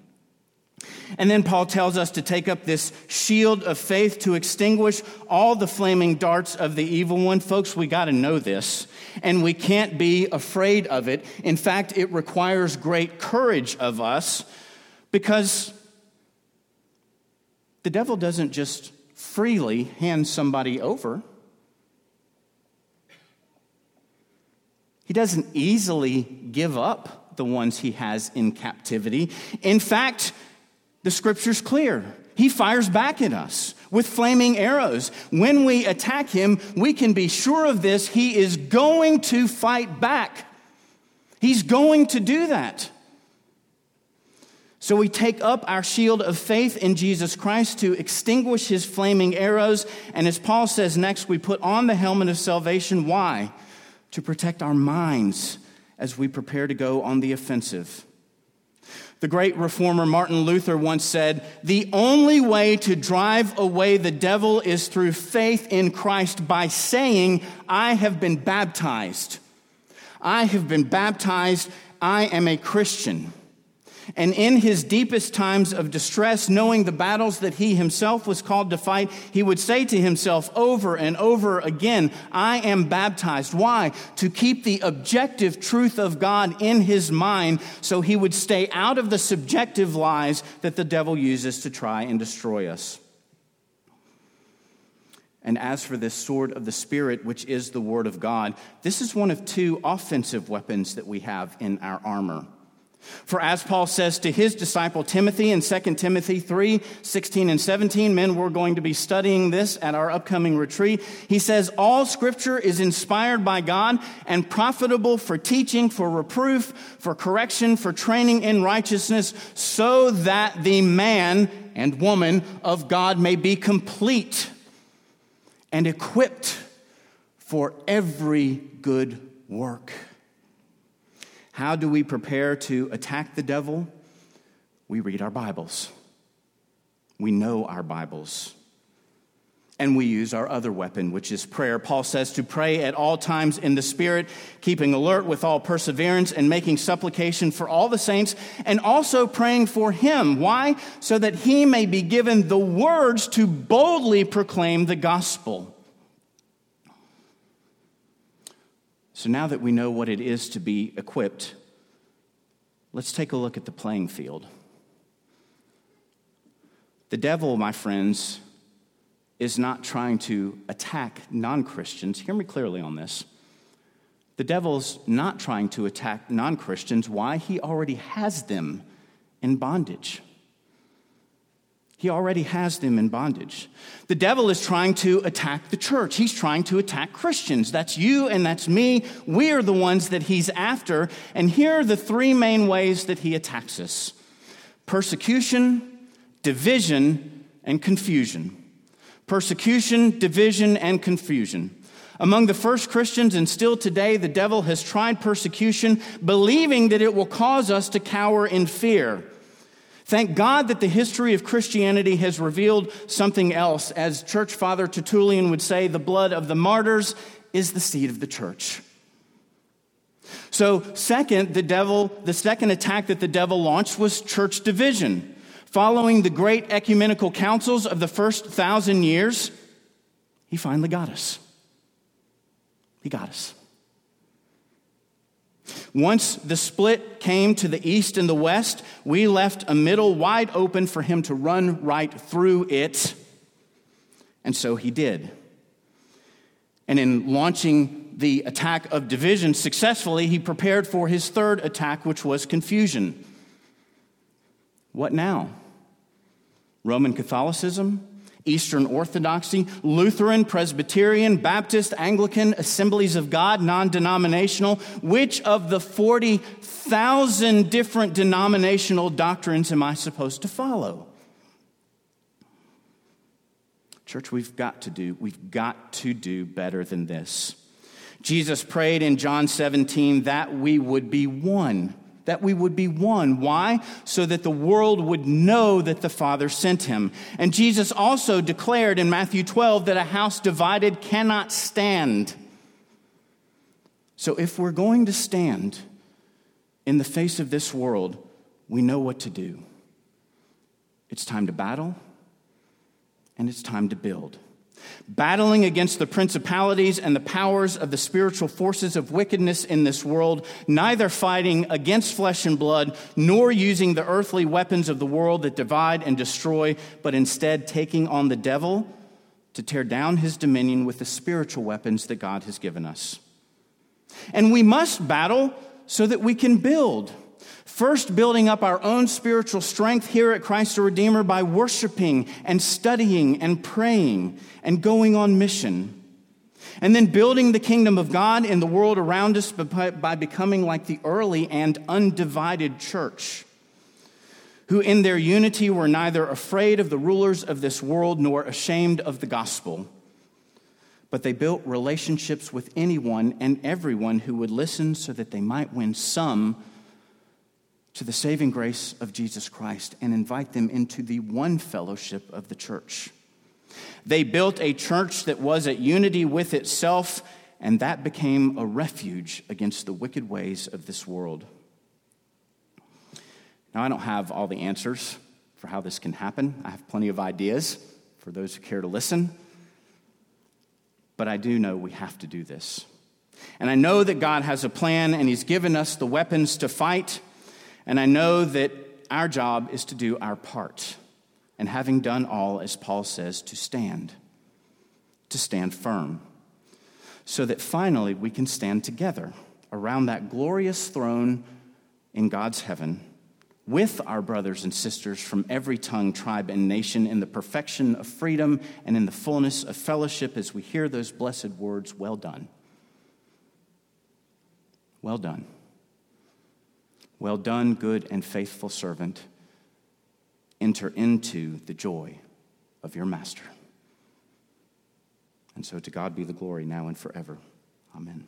And 1.17 1.29
then 1.29 1.43
Paul 1.43 1.65
tells 1.65 1.97
us 1.97 2.11
to 2.11 2.21
take 2.21 2.47
up 2.47 2.63
this 2.63 2.91
shield 3.07 3.63
of 3.63 3.77
faith 3.77 4.19
to 4.19 4.33
extinguish 4.33 5.01
all 5.29 5.55
the 5.55 5.67
flaming 5.67 6.15
darts 6.15 6.55
of 6.55 6.75
the 6.75 6.83
evil 6.83 7.17
one. 7.17 7.39
Folks, 7.39 7.75
we 7.75 7.87
got 7.87 8.05
to 8.05 8.11
know 8.11 8.39
this, 8.39 8.87
and 9.21 9.43
we 9.43 9.53
can't 9.53 9.97
be 9.97 10.27
afraid 10.31 10.87
of 10.87 11.07
it. 11.07 11.25
In 11.43 11.57
fact, 11.57 11.97
it 11.97 12.11
requires 12.11 12.77
great 12.77 13.19
courage 13.19 13.75
of 13.77 14.01
us 14.01 14.43
because 15.11 15.73
the 17.83 17.89
devil 17.89 18.15
doesn't 18.15 18.51
just 18.51 18.91
freely 19.31 19.85
hand 19.85 20.27
somebody 20.27 20.81
over. 20.81 21.23
He 25.05 25.13
doesn't 25.13 25.45
easily 25.53 26.23
give 26.23 26.77
up 26.77 27.37
the 27.37 27.45
ones 27.45 27.79
he 27.79 27.91
has 27.91 28.29
in 28.35 28.51
captivity. 28.51 29.31
In 29.61 29.79
fact, 29.79 30.33
the 31.03 31.11
scripture's 31.11 31.61
clear. 31.61 32.03
He 32.35 32.49
fires 32.49 32.89
back 32.89 33.21
at 33.21 33.31
us 33.31 33.73
with 33.89 34.05
flaming 34.05 34.57
arrows. 34.57 35.09
When 35.29 35.63
we 35.63 35.85
attack 35.85 36.29
him, 36.29 36.59
we 36.75 36.91
can 36.91 37.13
be 37.13 37.29
sure 37.29 37.65
of 37.65 37.81
this. 37.81 38.09
He 38.09 38.35
is 38.35 38.57
going 38.57 39.21
to 39.21 39.47
fight 39.47 40.01
back. 40.01 40.45
He's 41.39 41.63
going 41.63 42.07
to 42.07 42.19
do 42.19 42.47
that. 42.47 42.89
So 44.81 44.95
we 44.95 45.09
take 45.09 45.43
up 45.43 45.63
our 45.67 45.83
shield 45.83 46.23
of 46.23 46.39
faith 46.39 46.75
in 46.75 46.95
Jesus 46.95 47.35
Christ 47.35 47.79
to 47.79 47.93
extinguish 47.93 48.67
his 48.67 48.83
flaming 48.83 49.35
arrows. 49.35 49.85
And 50.15 50.27
as 50.27 50.39
Paul 50.39 50.65
says 50.65 50.97
next, 50.97 51.29
we 51.29 51.37
put 51.37 51.61
on 51.61 51.85
the 51.85 51.93
helmet 51.93 52.29
of 52.29 52.37
salvation. 52.39 53.05
Why? 53.05 53.53
To 54.09 54.23
protect 54.23 54.63
our 54.63 54.73
minds 54.73 55.59
as 55.99 56.17
we 56.17 56.27
prepare 56.27 56.65
to 56.65 56.73
go 56.73 57.03
on 57.03 57.19
the 57.19 57.31
offensive. 57.31 58.07
The 59.19 59.27
great 59.27 59.55
reformer 59.55 60.07
Martin 60.07 60.41
Luther 60.41 60.75
once 60.75 61.05
said, 61.05 61.45
The 61.63 61.87
only 61.93 62.41
way 62.41 62.75
to 62.77 62.95
drive 62.95 63.59
away 63.59 63.97
the 63.97 64.09
devil 64.09 64.61
is 64.61 64.87
through 64.87 65.11
faith 65.11 65.67
in 65.71 65.91
Christ 65.91 66.47
by 66.47 66.69
saying, 66.69 67.43
I 67.69 67.93
have 67.93 68.19
been 68.19 68.37
baptized. 68.37 69.37
I 70.19 70.45
have 70.45 70.67
been 70.67 70.85
baptized. 70.85 71.69
I 72.01 72.23
am 72.25 72.47
a 72.47 72.57
Christian. 72.57 73.31
And 74.15 74.33
in 74.33 74.57
his 74.57 74.83
deepest 74.83 75.33
times 75.33 75.73
of 75.73 75.91
distress, 75.91 76.49
knowing 76.49 76.83
the 76.83 76.91
battles 76.91 77.39
that 77.39 77.55
he 77.55 77.75
himself 77.75 78.27
was 78.27 78.41
called 78.41 78.69
to 78.71 78.77
fight, 78.77 79.11
he 79.31 79.43
would 79.43 79.59
say 79.59 79.85
to 79.85 79.99
himself 79.99 80.49
over 80.55 80.97
and 80.97 81.15
over 81.17 81.59
again, 81.59 82.11
I 82.31 82.57
am 82.57 82.89
baptized. 82.89 83.53
Why? 83.53 83.91
To 84.17 84.29
keep 84.29 84.63
the 84.63 84.79
objective 84.81 85.59
truth 85.59 85.99
of 85.99 86.19
God 86.19 86.61
in 86.61 86.81
his 86.81 87.11
mind 87.11 87.61
so 87.81 88.01
he 88.01 88.15
would 88.15 88.33
stay 88.33 88.69
out 88.71 88.97
of 88.97 89.09
the 89.09 89.17
subjective 89.17 89.95
lies 89.95 90.43
that 90.61 90.75
the 90.75 90.83
devil 90.83 91.17
uses 91.17 91.61
to 91.61 91.69
try 91.69 92.03
and 92.03 92.19
destroy 92.19 92.67
us. 92.67 92.99
And 95.43 95.57
as 95.57 95.83
for 95.83 95.97
this 95.97 96.13
sword 96.13 96.53
of 96.53 96.65
the 96.65 96.71
Spirit, 96.71 97.25
which 97.25 97.45
is 97.45 97.71
the 97.71 97.81
Word 97.81 98.05
of 98.05 98.19
God, 98.19 98.53
this 98.83 99.01
is 99.01 99.15
one 99.15 99.31
of 99.31 99.43
two 99.43 99.79
offensive 99.83 100.49
weapons 100.49 100.95
that 100.95 101.07
we 101.07 101.21
have 101.21 101.57
in 101.59 101.79
our 101.79 101.99
armor. 102.05 102.45
For 103.01 103.41
as 103.41 103.63
Paul 103.63 103.87
says 103.87 104.19
to 104.19 104.31
his 104.31 104.53
disciple 104.53 105.03
Timothy 105.03 105.51
in 105.51 105.61
2 105.61 105.79
Timothy 105.95 106.39
3 106.39 106.81
16 107.01 107.49
and 107.49 107.59
17, 107.59 108.13
men, 108.13 108.35
we're 108.35 108.49
going 108.49 108.75
to 108.75 108.81
be 108.81 108.93
studying 108.93 109.49
this 109.49 109.77
at 109.81 109.95
our 109.95 110.11
upcoming 110.11 110.57
retreat. 110.57 111.01
He 111.27 111.39
says, 111.39 111.69
All 111.77 112.05
scripture 112.05 112.59
is 112.59 112.79
inspired 112.79 113.43
by 113.43 113.61
God 113.61 113.99
and 114.27 114.47
profitable 114.47 115.17
for 115.17 115.37
teaching, 115.37 115.89
for 115.89 116.09
reproof, 116.09 116.65
for 116.99 117.15
correction, 117.15 117.75
for 117.75 117.91
training 117.91 118.43
in 118.43 118.63
righteousness, 118.63 119.33
so 119.55 120.11
that 120.11 120.63
the 120.63 120.81
man 120.81 121.49
and 121.75 121.99
woman 121.99 122.43
of 122.63 122.87
God 122.87 123.17
may 123.17 123.35
be 123.35 123.55
complete 123.55 124.49
and 125.71 125.87
equipped 125.87 126.59
for 127.39 127.73
every 127.87 128.55
good 128.81 129.29
work. 129.49 129.91
How 131.51 131.75
do 131.75 131.89
we 131.89 132.03
prepare 132.03 132.55
to 132.55 132.89
attack 132.91 133.35
the 133.35 133.43
devil? 133.43 133.87
We 134.87 135.01
read 135.01 135.21
our 135.21 135.29
Bibles. 135.29 135.89
We 137.19 137.31
know 137.31 137.65
our 137.65 137.83
Bibles. 137.83 138.53
And 139.77 139.97
we 139.97 140.05
use 140.05 140.33
our 140.33 140.47
other 140.47 140.71
weapon, 140.71 141.11
which 141.11 141.31
is 141.31 141.45
prayer. 141.45 141.79
Paul 141.79 142.03
says 142.03 142.33
to 142.33 142.43
pray 142.43 142.83
at 142.83 142.93
all 142.93 143.17
times 143.17 143.57
in 143.57 143.75
the 143.75 143.81
Spirit, 143.81 144.29
keeping 144.61 144.93
alert 144.93 145.25
with 145.25 145.43
all 145.43 145.59
perseverance 145.59 146.31
and 146.31 146.47
making 146.47 146.77
supplication 146.77 147.51
for 147.51 147.67
all 147.67 147.89
the 147.89 147.97
saints, 147.97 148.35
and 148.63 148.79
also 148.79 149.25
praying 149.25 149.65
for 149.65 149.91
him. 149.91 150.39
Why? 150.39 150.75
So 150.99 151.17
that 151.17 151.35
he 151.35 151.65
may 151.65 151.85
be 151.85 152.03
given 152.03 152.47
the 152.47 152.59
words 152.59 153.27
to 153.29 153.47
boldly 153.47 154.23
proclaim 154.23 154.85
the 154.85 154.95
gospel. 154.95 155.75
So 159.21 159.29
now 159.29 159.45
that 159.45 159.61
we 159.61 159.71
know 159.71 159.91
what 159.91 160.09
it 160.09 160.19
is 160.19 160.49
to 160.49 160.59
be 160.59 160.95
equipped, 160.97 161.53
let's 162.91 163.11
take 163.11 163.33
a 163.33 163.37
look 163.37 163.55
at 163.55 163.65
the 163.65 163.71
playing 163.71 164.07
field. 164.07 164.47
The 167.11 167.17
devil, 167.17 167.55
my 167.55 167.71
friends, 167.71 168.39
is 169.37 169.59
not 169.59 169.83
trying 169.83 170.17
to 170.17 170.57
attack 170.69 171.21
non 171.29 171.63
Christians. 171.63 172.19
Hear 172.19 172.33
me 172.33 172.45
clearly 172.45 172.81
on 172.81 172.95
this. 172.95 173.23
The 174.37 174.43
devil's 174.43 174.97
not 175.05 175.39
trying 175.39 175.69
to 175.69 175.85
attack 175.85 176.31
non 176.31 176.57
Christians. 176.57 177.07
Why? 177.07 177.37
He 177.37 177.59
already 177.59 177.95
has 177.95 178.41
them 178.41 178.81
in 179.43 179.57
bondage. 179.57 180.23
He 182.01 182.09
already 182.09 182.41
has 182.41 182.79
them 182.79 182.97
in 182.97 183.09
bondage. 183.09 183.69
The 184.07 184.15
devil 184.15 184.49
is 184.49 184.65
trying 184.65 184.95
to 184.95 185.19
attack 185.19 185.69
the 185.69 185.77
church. 185.77 186.15
He's 186.15 186.33
trying 186.33 186.63
to 186.63 186.79
attack 186.79 187.13
Christians. 187.13 187.71
That's 187.71 187.95
you 187.95 188.27
and 188.27 188.43
that's 188.43 188.67
me. 188.67 189.05
We 189.27 189.51
are 189.51 189.61
the 189.61 189.71
ones 189.71 190.09
that 190.09 190.23
he's 190.23 190.49
after. 190.49 191.09
And 191.35 191.47
here 191.47 191.73
are 191.73 191.83
the 191.83 191.95
three 191.95 192.33
main 192.33 192.67
ways 192.67 193.05
that 193.05 193.19
he 193.19 193.35
attacks 193.35 193.79
us 193.79 194.13
persecution, 194.87 196.07
division, 196.41 197.45
and 197.63 197.79
confusion. 197.79 198.57
Persecution, 199.27 200.17
division, 200.17 200.77
and 200.77 201.03
confusion. 201.03 201.83
Among 202.19 202.47
the 202.47 202.55
first 202.55 202.89
Christians 202.89 203.35
and 203.35 203.47
still 203.47 203.77
today, 203.77 204.17
the 204.17 204.27
devil 204.27 204.63
has 204.63 204.81
tried 204.81 205.21
persecution, 205.21 206.01
believing 206.25 206.89
that 206.89 207.03
it 207.03 207.13
will 207.13 207.27
cause 207.27 207.69
us 207.69 207.89
to 207.89 207.99
cower 207.99 208.47
in 208.47 208.65
fear. 208.65 209.23
Thank 210.11 210.35
God 210.35 210.67
that 210.67 210.81
the 210.81 210.89
history 210.89 211.33
of 211.35 211.45
Christianity 211.45 212.17
has 212.17 212.37
revealed 212.37 212.91
something 213.07 213.53
else. 213.53 213.91
As 213.91 214.23
Church 214.23 214.53
Father 214.53 214.85
Tertullian 214.85 215.51
would 215.51 215.61
say, 215.61 215.87
the 215.87 215.99
blood 215.99 216.33
of 216.33 216.49
the 216.49 216.53
martyrs 216.53 217.15
is 217.53 217.71
the 217.71 217.79
seed 217.79 218.09
of 218.09 218.19
the 218.19 218.27
church. 218.27 218.81
So, 220.49 220.83
second, 220.95 221.53
the 221.53 221.63
devil, 221.63 222.11
the 222.25 222.33
second 222.33 222.71
attack 222.71 223.07
that 223.07 223.21
the 223.21 223.27
devil 223.29 223.63
launched 223.63 223.97
was 223.97 224.19
church 224.19 224.65
division. 224.65 225.33
Following 225.67 226.23
the 226.23 226.29
great 226.29 226.73
ecumenical 226.73 227.31
councils 227.31 227.85
of 227.85 228.01
the 228.01 228.09
first 228.09 228.45
thousand 228.45 229.03
years, 229.03 229.49
he 230.47 230.57
finally 230.57 230.89
got 230.89 231.07
us. 231.07 231.39
He 232.99 233.07
got 233.07 233.29
us. 233.29 233.53
Once 235.93 236.35
the 236.35 236.57
split 236.57 237.19
came 237.19 237.55
to 237.55 237.67
the 237.67 237.87
east 237.89 238.17
and 238.17 238.27
the 238.27 238.35
west, 238.35 238.83
we 239.03 239.27
left 239.27 239.63
a 239.67 239.75
middle 239.75 240.15
wide 240.15 240.49
open 240.53 240.87
for 240.87 241.01
him 241.01 241.21
to 241.23 241.33
run 241.33 241.83
right 241.83 242.13
through 242.13 242.67
it. 242.69 243.13
And 244.43 244.55
so 244.55 244.75
he 244.75 244.91
did. 244.91 245.31
And 246.87 246.99
in 246.99 247.31
launching 247.31 248.15
the 248.17 248.43
attack 248.45 248.91
of 248.91 249.07
division 249.07 249.53
successfully, 249.53 250.27
he 250.27 250.39
prepared 250.39 250.87
for 250.87 251.07
his 251.07 251.29
third 251.29 251.59
attack, 251.61 252.05
which 252.05 252.25
was 252.25 252.45
confusion. 252.45 253.23
What 254.91 255.13
now? 255.13 255.49
Roman 256.83 257.13
Catholicism? 257.13 258.07
Eastern 258.45 258.85
Orthodoxy, 258.85 259.67
Lutheran, 259.83 260.45
Presbyterian, 260.45 261.37
Baptist, 261.37 261.93
Anglican, 261.97 262.53
Assemblies 262.57 263.15
of 263.15 263.29
God, 263.29 263.61
non 263.61 263.89
denominational. 263.89 264.77
Which 265.01 265.41
of 265.41 265.69
the 265.69 265.79
40,000 265.79 267.69
different 267.69 268.13
denominational 268.13 269.09
doctrines 269.09 269.71
am 269.71 269.83
I 269.83 269.93
supposed 269.93 270.41
to 270.41 270.47
follow? 270.47 271.07
Church, 274.05 274.31
we've 274.31 274.55
got 274.55 274.81
to 274.81 274.89
do, 274.89 275.15
we've 275.19 275.51
got 275.51 275.93
to 275.93 276.13
do 276.13 276.45
better 276.45 276.83
than 276.83 277.05
this. 277.05 277.55
Jesus 278.21 278.63
prayed 278.63 279.01
in 279.01 279.17
John 279.17 279.47
17 279.47 280.23
that 280.23 280.53
we 280.53 280.77
would 280.77 281.09
be 281.09 281.27
one. 281.27 281.95
That 282.31 282.41
we 282.41 282.53
would 282.53 282.77
be 282.77 282.87
one. 282.87 283.41
Why? 283.41 283.81
So 284.05 284.25
that 284.25 284.41
the 284.41 284.49
world 284.49 285.01
would 285.01 285.27
know 285.27 285.81
that 285.81 285.99
the 285.99 286.07
Father 286.07 286.47
sent 286.47 286.83
him. 286.83 287.11
And 287.37 287.53
Jesus 287.53 287.91
also 287.91 288.39
declared 288.39 288.99
in 288.99 289.09
Matthew 289.09 289.43
12 289.43 289.83
that 289.87 289.97
a 289.97 290.05
house 290.05 290.39
divided 290.39 291.01
cannot 291.01 291.51
stand. 291.51 292.33
So 294.15 294.35
if 294.35 294.57
we're 294.57 294.71
going 294.71 295.07
to 295.07 295.11
stand 295.11 295.79
in 296.85 296.99
the 296.99 297.03
face 297.03 297.41
of 297.41 297.49
this 297.49 297.73
world, 297.73 298.25
we 298.69 298.81
know 298.81 298.99
what 298.99 299.19
to 299.19 299.29
do. 299.29 299.61
It's 301.09 301.25
time 301.25 301.47
to 301.47 301.51
battle, 301.51 301.95
and 303.37 303.49
it's 303.49 303.61
time 303.61 303.89
to 303.89 303.97
build 303.97 304.37
battling 305.07 305.65
against 305.65 305.99
the 305.99 306.07
principalities 306.07 306.99
and 306.99 307.15
the 307.15 307.19
powers 307.19 307.77
of 307.77 307.91
the 307.91 307.97
spiritual 307.97 308.47
forces 308.47 308.95
of 308.95 309.11
wickedness 309.11 309.65
in 309.65 309.83
this 309.83 310.03
world, 310.05 310.45
neither 310.67 311.09
fighting 311.09 311.65
against 311.69 312.13
flesh 312.13 312.45
and 312.45 312.57
blood, 312.57 312.97
nor 313.15 313.51
using 313.51 313.93
the 313.93 314.05
earthly 314.05 314.45
weapons 314.45 314.89
of 314.89 314.99
the 314.99 315.05
world 315.05 315.41
that 315.43 315.55
divide 315.55 316.03
and 316.03 316.17
destroy, 316.17 316.75
but 317.01 317.15
instead 317.15 317.67
taking 317.67 318.07
on 318.07 318.29
the 318.29 318.35
devil 318.35 318.87
to 319.53 319.63
tear 319.63 319.83
down 319.83 320.17
his 320.17 320.37
dominion 320.37 320.85
with 320.85 320.99
the 320.99 321.05
spiritual 321.05 321.63
weapons 321.63 322.07
that 322.07 322.15
God 322.15 322.43
has 322.45 322.57
given 322.57 322.85
us. 322.85 323.19
And 324.33 324.51
we 324.51 324.63
must 324.63 325.05
battle 325.07 325.53
so 325.85 326.07
that 326.07 326.21
we 326.21 326.35
can 326.35 326.57
build. 326.57 327.11
First, 327.65 328.15
building 328.15 328.49
up 328.49 328.63
our 328.63 328.81
own 328.83 329.07
spiritual 329.07 329.61
strength 329.61 330.07
here 330.07 330.33
at 330.33 330.43
Christ 330.43 330.75
the 330.75 330.81
Redeemer 330.81 331.23
by 331.23 331.43
worshiping 331.43 332.27
and 332.45 332.61
studying 332.61 333.41
and 333.41 333.63
praying 333.63 334.39
and 334.61 334.81
going 334.81 335.15
on 335.15 335.39
mission. 335.39 336.01
And 336.79 336.95
then 336.95 337.07
building 337.07 337.51
the 337.51 337.59
kingdom 337.59 337.97
of 337.97 338.11
God 338.11 338.45
in 338.45 338.59
the 338.59 338.67
world 338.67 338.97
around 338.97 339.37
us 339.37 339.51
by 339.51 340.15
becoming 340.15 340.63
like 340.63 340.85
the 340.85 340.99
early 341.03 341.49
and 341.49 341.77
undivided 341.89 342.79
church, 342.79 343.45
who 344.67 344.79
in 344.79 345.01
their 345.01 345.17
unity 345.17 345.69
were 345.69 345.87
neither 345.87 346.27
afraid 346.27 346.79
of 346.79 346.89
the 346.89 346.97
rulers 346.97 347.43
of 347.43 347.61
this 347.61 347.81
world 347.81 348.19
nor 348.19 348.43
ashamed 348.43 349.01
of 349.01 349.19
the 349.19 349.27
gospel. 349.27 349.87
But 351.09 351.23
they 351.23 351.33
built 351.33 351.61
relationships 351.65 352.53
with 352.53 352.71
anyone 352.75 353.37
and 353.39 353.59
everyone 353.63 354.19
who 354.19 354.35
would 354.35 354.51
listen 354.51 354.95
so 354.95 355.13
that 355.13 355.31
they 355.31 355.41
might 355.41 355.73
win 355.73 355.93
some 355.93 356.63
to 357.93 358.03
the 358.03 358.13
saving 358.13 358.51
grace 358.51 358.95
of 359.01 359.13
Jesus 359.13 359.49
Christ 359.49 359.95
and 360.01 360.13
invite 360.13 360.53
them 360.53 360.69
into 360.69 361.03
the 361.03 361.19
one 361.19 361.57
fellowship 361.57 362.31
of 362.31 362.47
the 362.47 362.55
church. 362.55 363.09
They 364.05 364.23
built 364.23 364.59
a 364.61 364.73
church 364.73 365.25
that 365.25 365.39
was 365.39 365.67
at 365.67 365.79
unity 365.79 366.25
with 366.25 366.53
itself, 366.53 367.21
and 367.59 367.79
that 367.79 368.03
became 368.03 368.57
a 368.57 368.65
refuge 368.65 369.43
against 369.49 369.85
the 369.85 369.93
wicked 369.93 370.29
ways 370.29 370.67
of 370.67 370.85
this 370.85 371.05
world. 371.05 371.45
Now, 373.73 373.83
I 373.83 373.89
don't 373.89 373.99
have 373.99 374.31
all 374.31 374.47
the 374.47 374.61
answers 374.61 375.17
for 375.57 375.67
how 375.67 375.81
this 375.81 375.99
can 375.99 376.13
happen. 376.13 376.61
I 376.65 376.71
have 376.71 376.87
plenty 376.87 377.07
of 377.07 377.19
ideas 377.19 377.77
for 378.19 378.31
those 378.31 378.55
who 378.55 378.61
care 378.61 378.81
to 378.81 378.87
listen. 378.87 379.29
But 381.17 381.27
I 381.27 381.37
do 381.37 381.59
know 381.59 381.77
we 381.77 381.91
have 381.91 382.17
to 382.19 382.27
do 382.27 382.43
this. 382.43 382.85
And 383.59 383.69
I 383.69 383.75
know 383.75 384.03
that 384.03 384.19
God 384.19 384.43
has 384.43 384.63
a 384.63 384.69
plan, 384.69 385.13
and 385.13 385.29
He's 385.29 385.43
given 385.43 385.75
us 385.75 385.95
the 385.95 386.05
weapons 386.05 386.57
to 386.57 386.69
fight. 386.69 387.21
And 387.85 387.99
I 387.99 388.05
know 388.05 388.45
that 388.45 388.71
our 389.09 389.27
job 389.27 389.69
is 389.71 389.85
to 389.85 389.95
do 389.95 390.17
our 390.19 390.35
part. 390.35 390.95
And 391.57 391.69
having 391.69 392.01
done 392.01 392.25
all, 392.25 392.59
as 392.59 392.75
Paul 392.75 393.03
says, 393.03 393.41
to 393.43 393.55
stand, 393.55 394.13
to 395.29 395.37
stand 395.37 395.75
firm, 395.75 396.21
so 397.25 397.45
that 397.45 397.61
finally 397.61 398.13
we 398.13 398.31
can 398.31 398.47
stand 398.47 398.83
together 398.83 399.33
around 399.71 400.07
that 400.07 400.29
glorious 400.29 400.87
throne 400.87 401.43
in 402.13 402.29
God's 402.29 402.61
heaven 402.61 403.03
with 403.67 404.01
our 404.05 404.21
brothers 404.21 404.63
and 404.63 404.73
sisters 404.73 405.21
from 405.21 405.45
every 405.49 405.77
tongue, 405.77 406.13
tribe, 406.13 406.49
and 406.49 406.67
nation 406.67 407.05
in 407.07 407.19
the 407.19 407.27
perfection 407.27 407.95
of 407.95 408.07
freedom 408.07 408.59
and 408.85 408.97
in 408.97 409.05
the 409.05 409.11
fullness 409.11 409.63
of 409.63 409.77
fellowship 409.77 410.35
as 410.35 410.53
we 410.53 410.61
hear 410.61 410.89
those 410.89 411.11
blessed 411.11 411.51
words, 411.51 411.93
Well 411.93 412.15
done. 412.15 412.47
Well 415.01 415.17
done. 415.17 415.45
Well 417.21 417.37
done, 417.37 417.75
good 417.75 418.07
and 418.09 418.25
faithful 418.25 418.67
servant. 418.67 419.27
Enter 420.59 420.87
into 420.87 421.59
the 421.67 421.73
joy 421.75 422.17
of 422.81 422.95
your 422.95 423.05
master. 423.05 423.43
And 425.55 425.63
so 425.63 425.77
to 425.77 425.91
God 425.91 426.15
be 426.15 426.23
the 426.23 426.33
glory 426.33 426.65
now 426.65 426.87
and 426.87 426.97
forever. 426.97 427.37
Amen. 427.95 428.25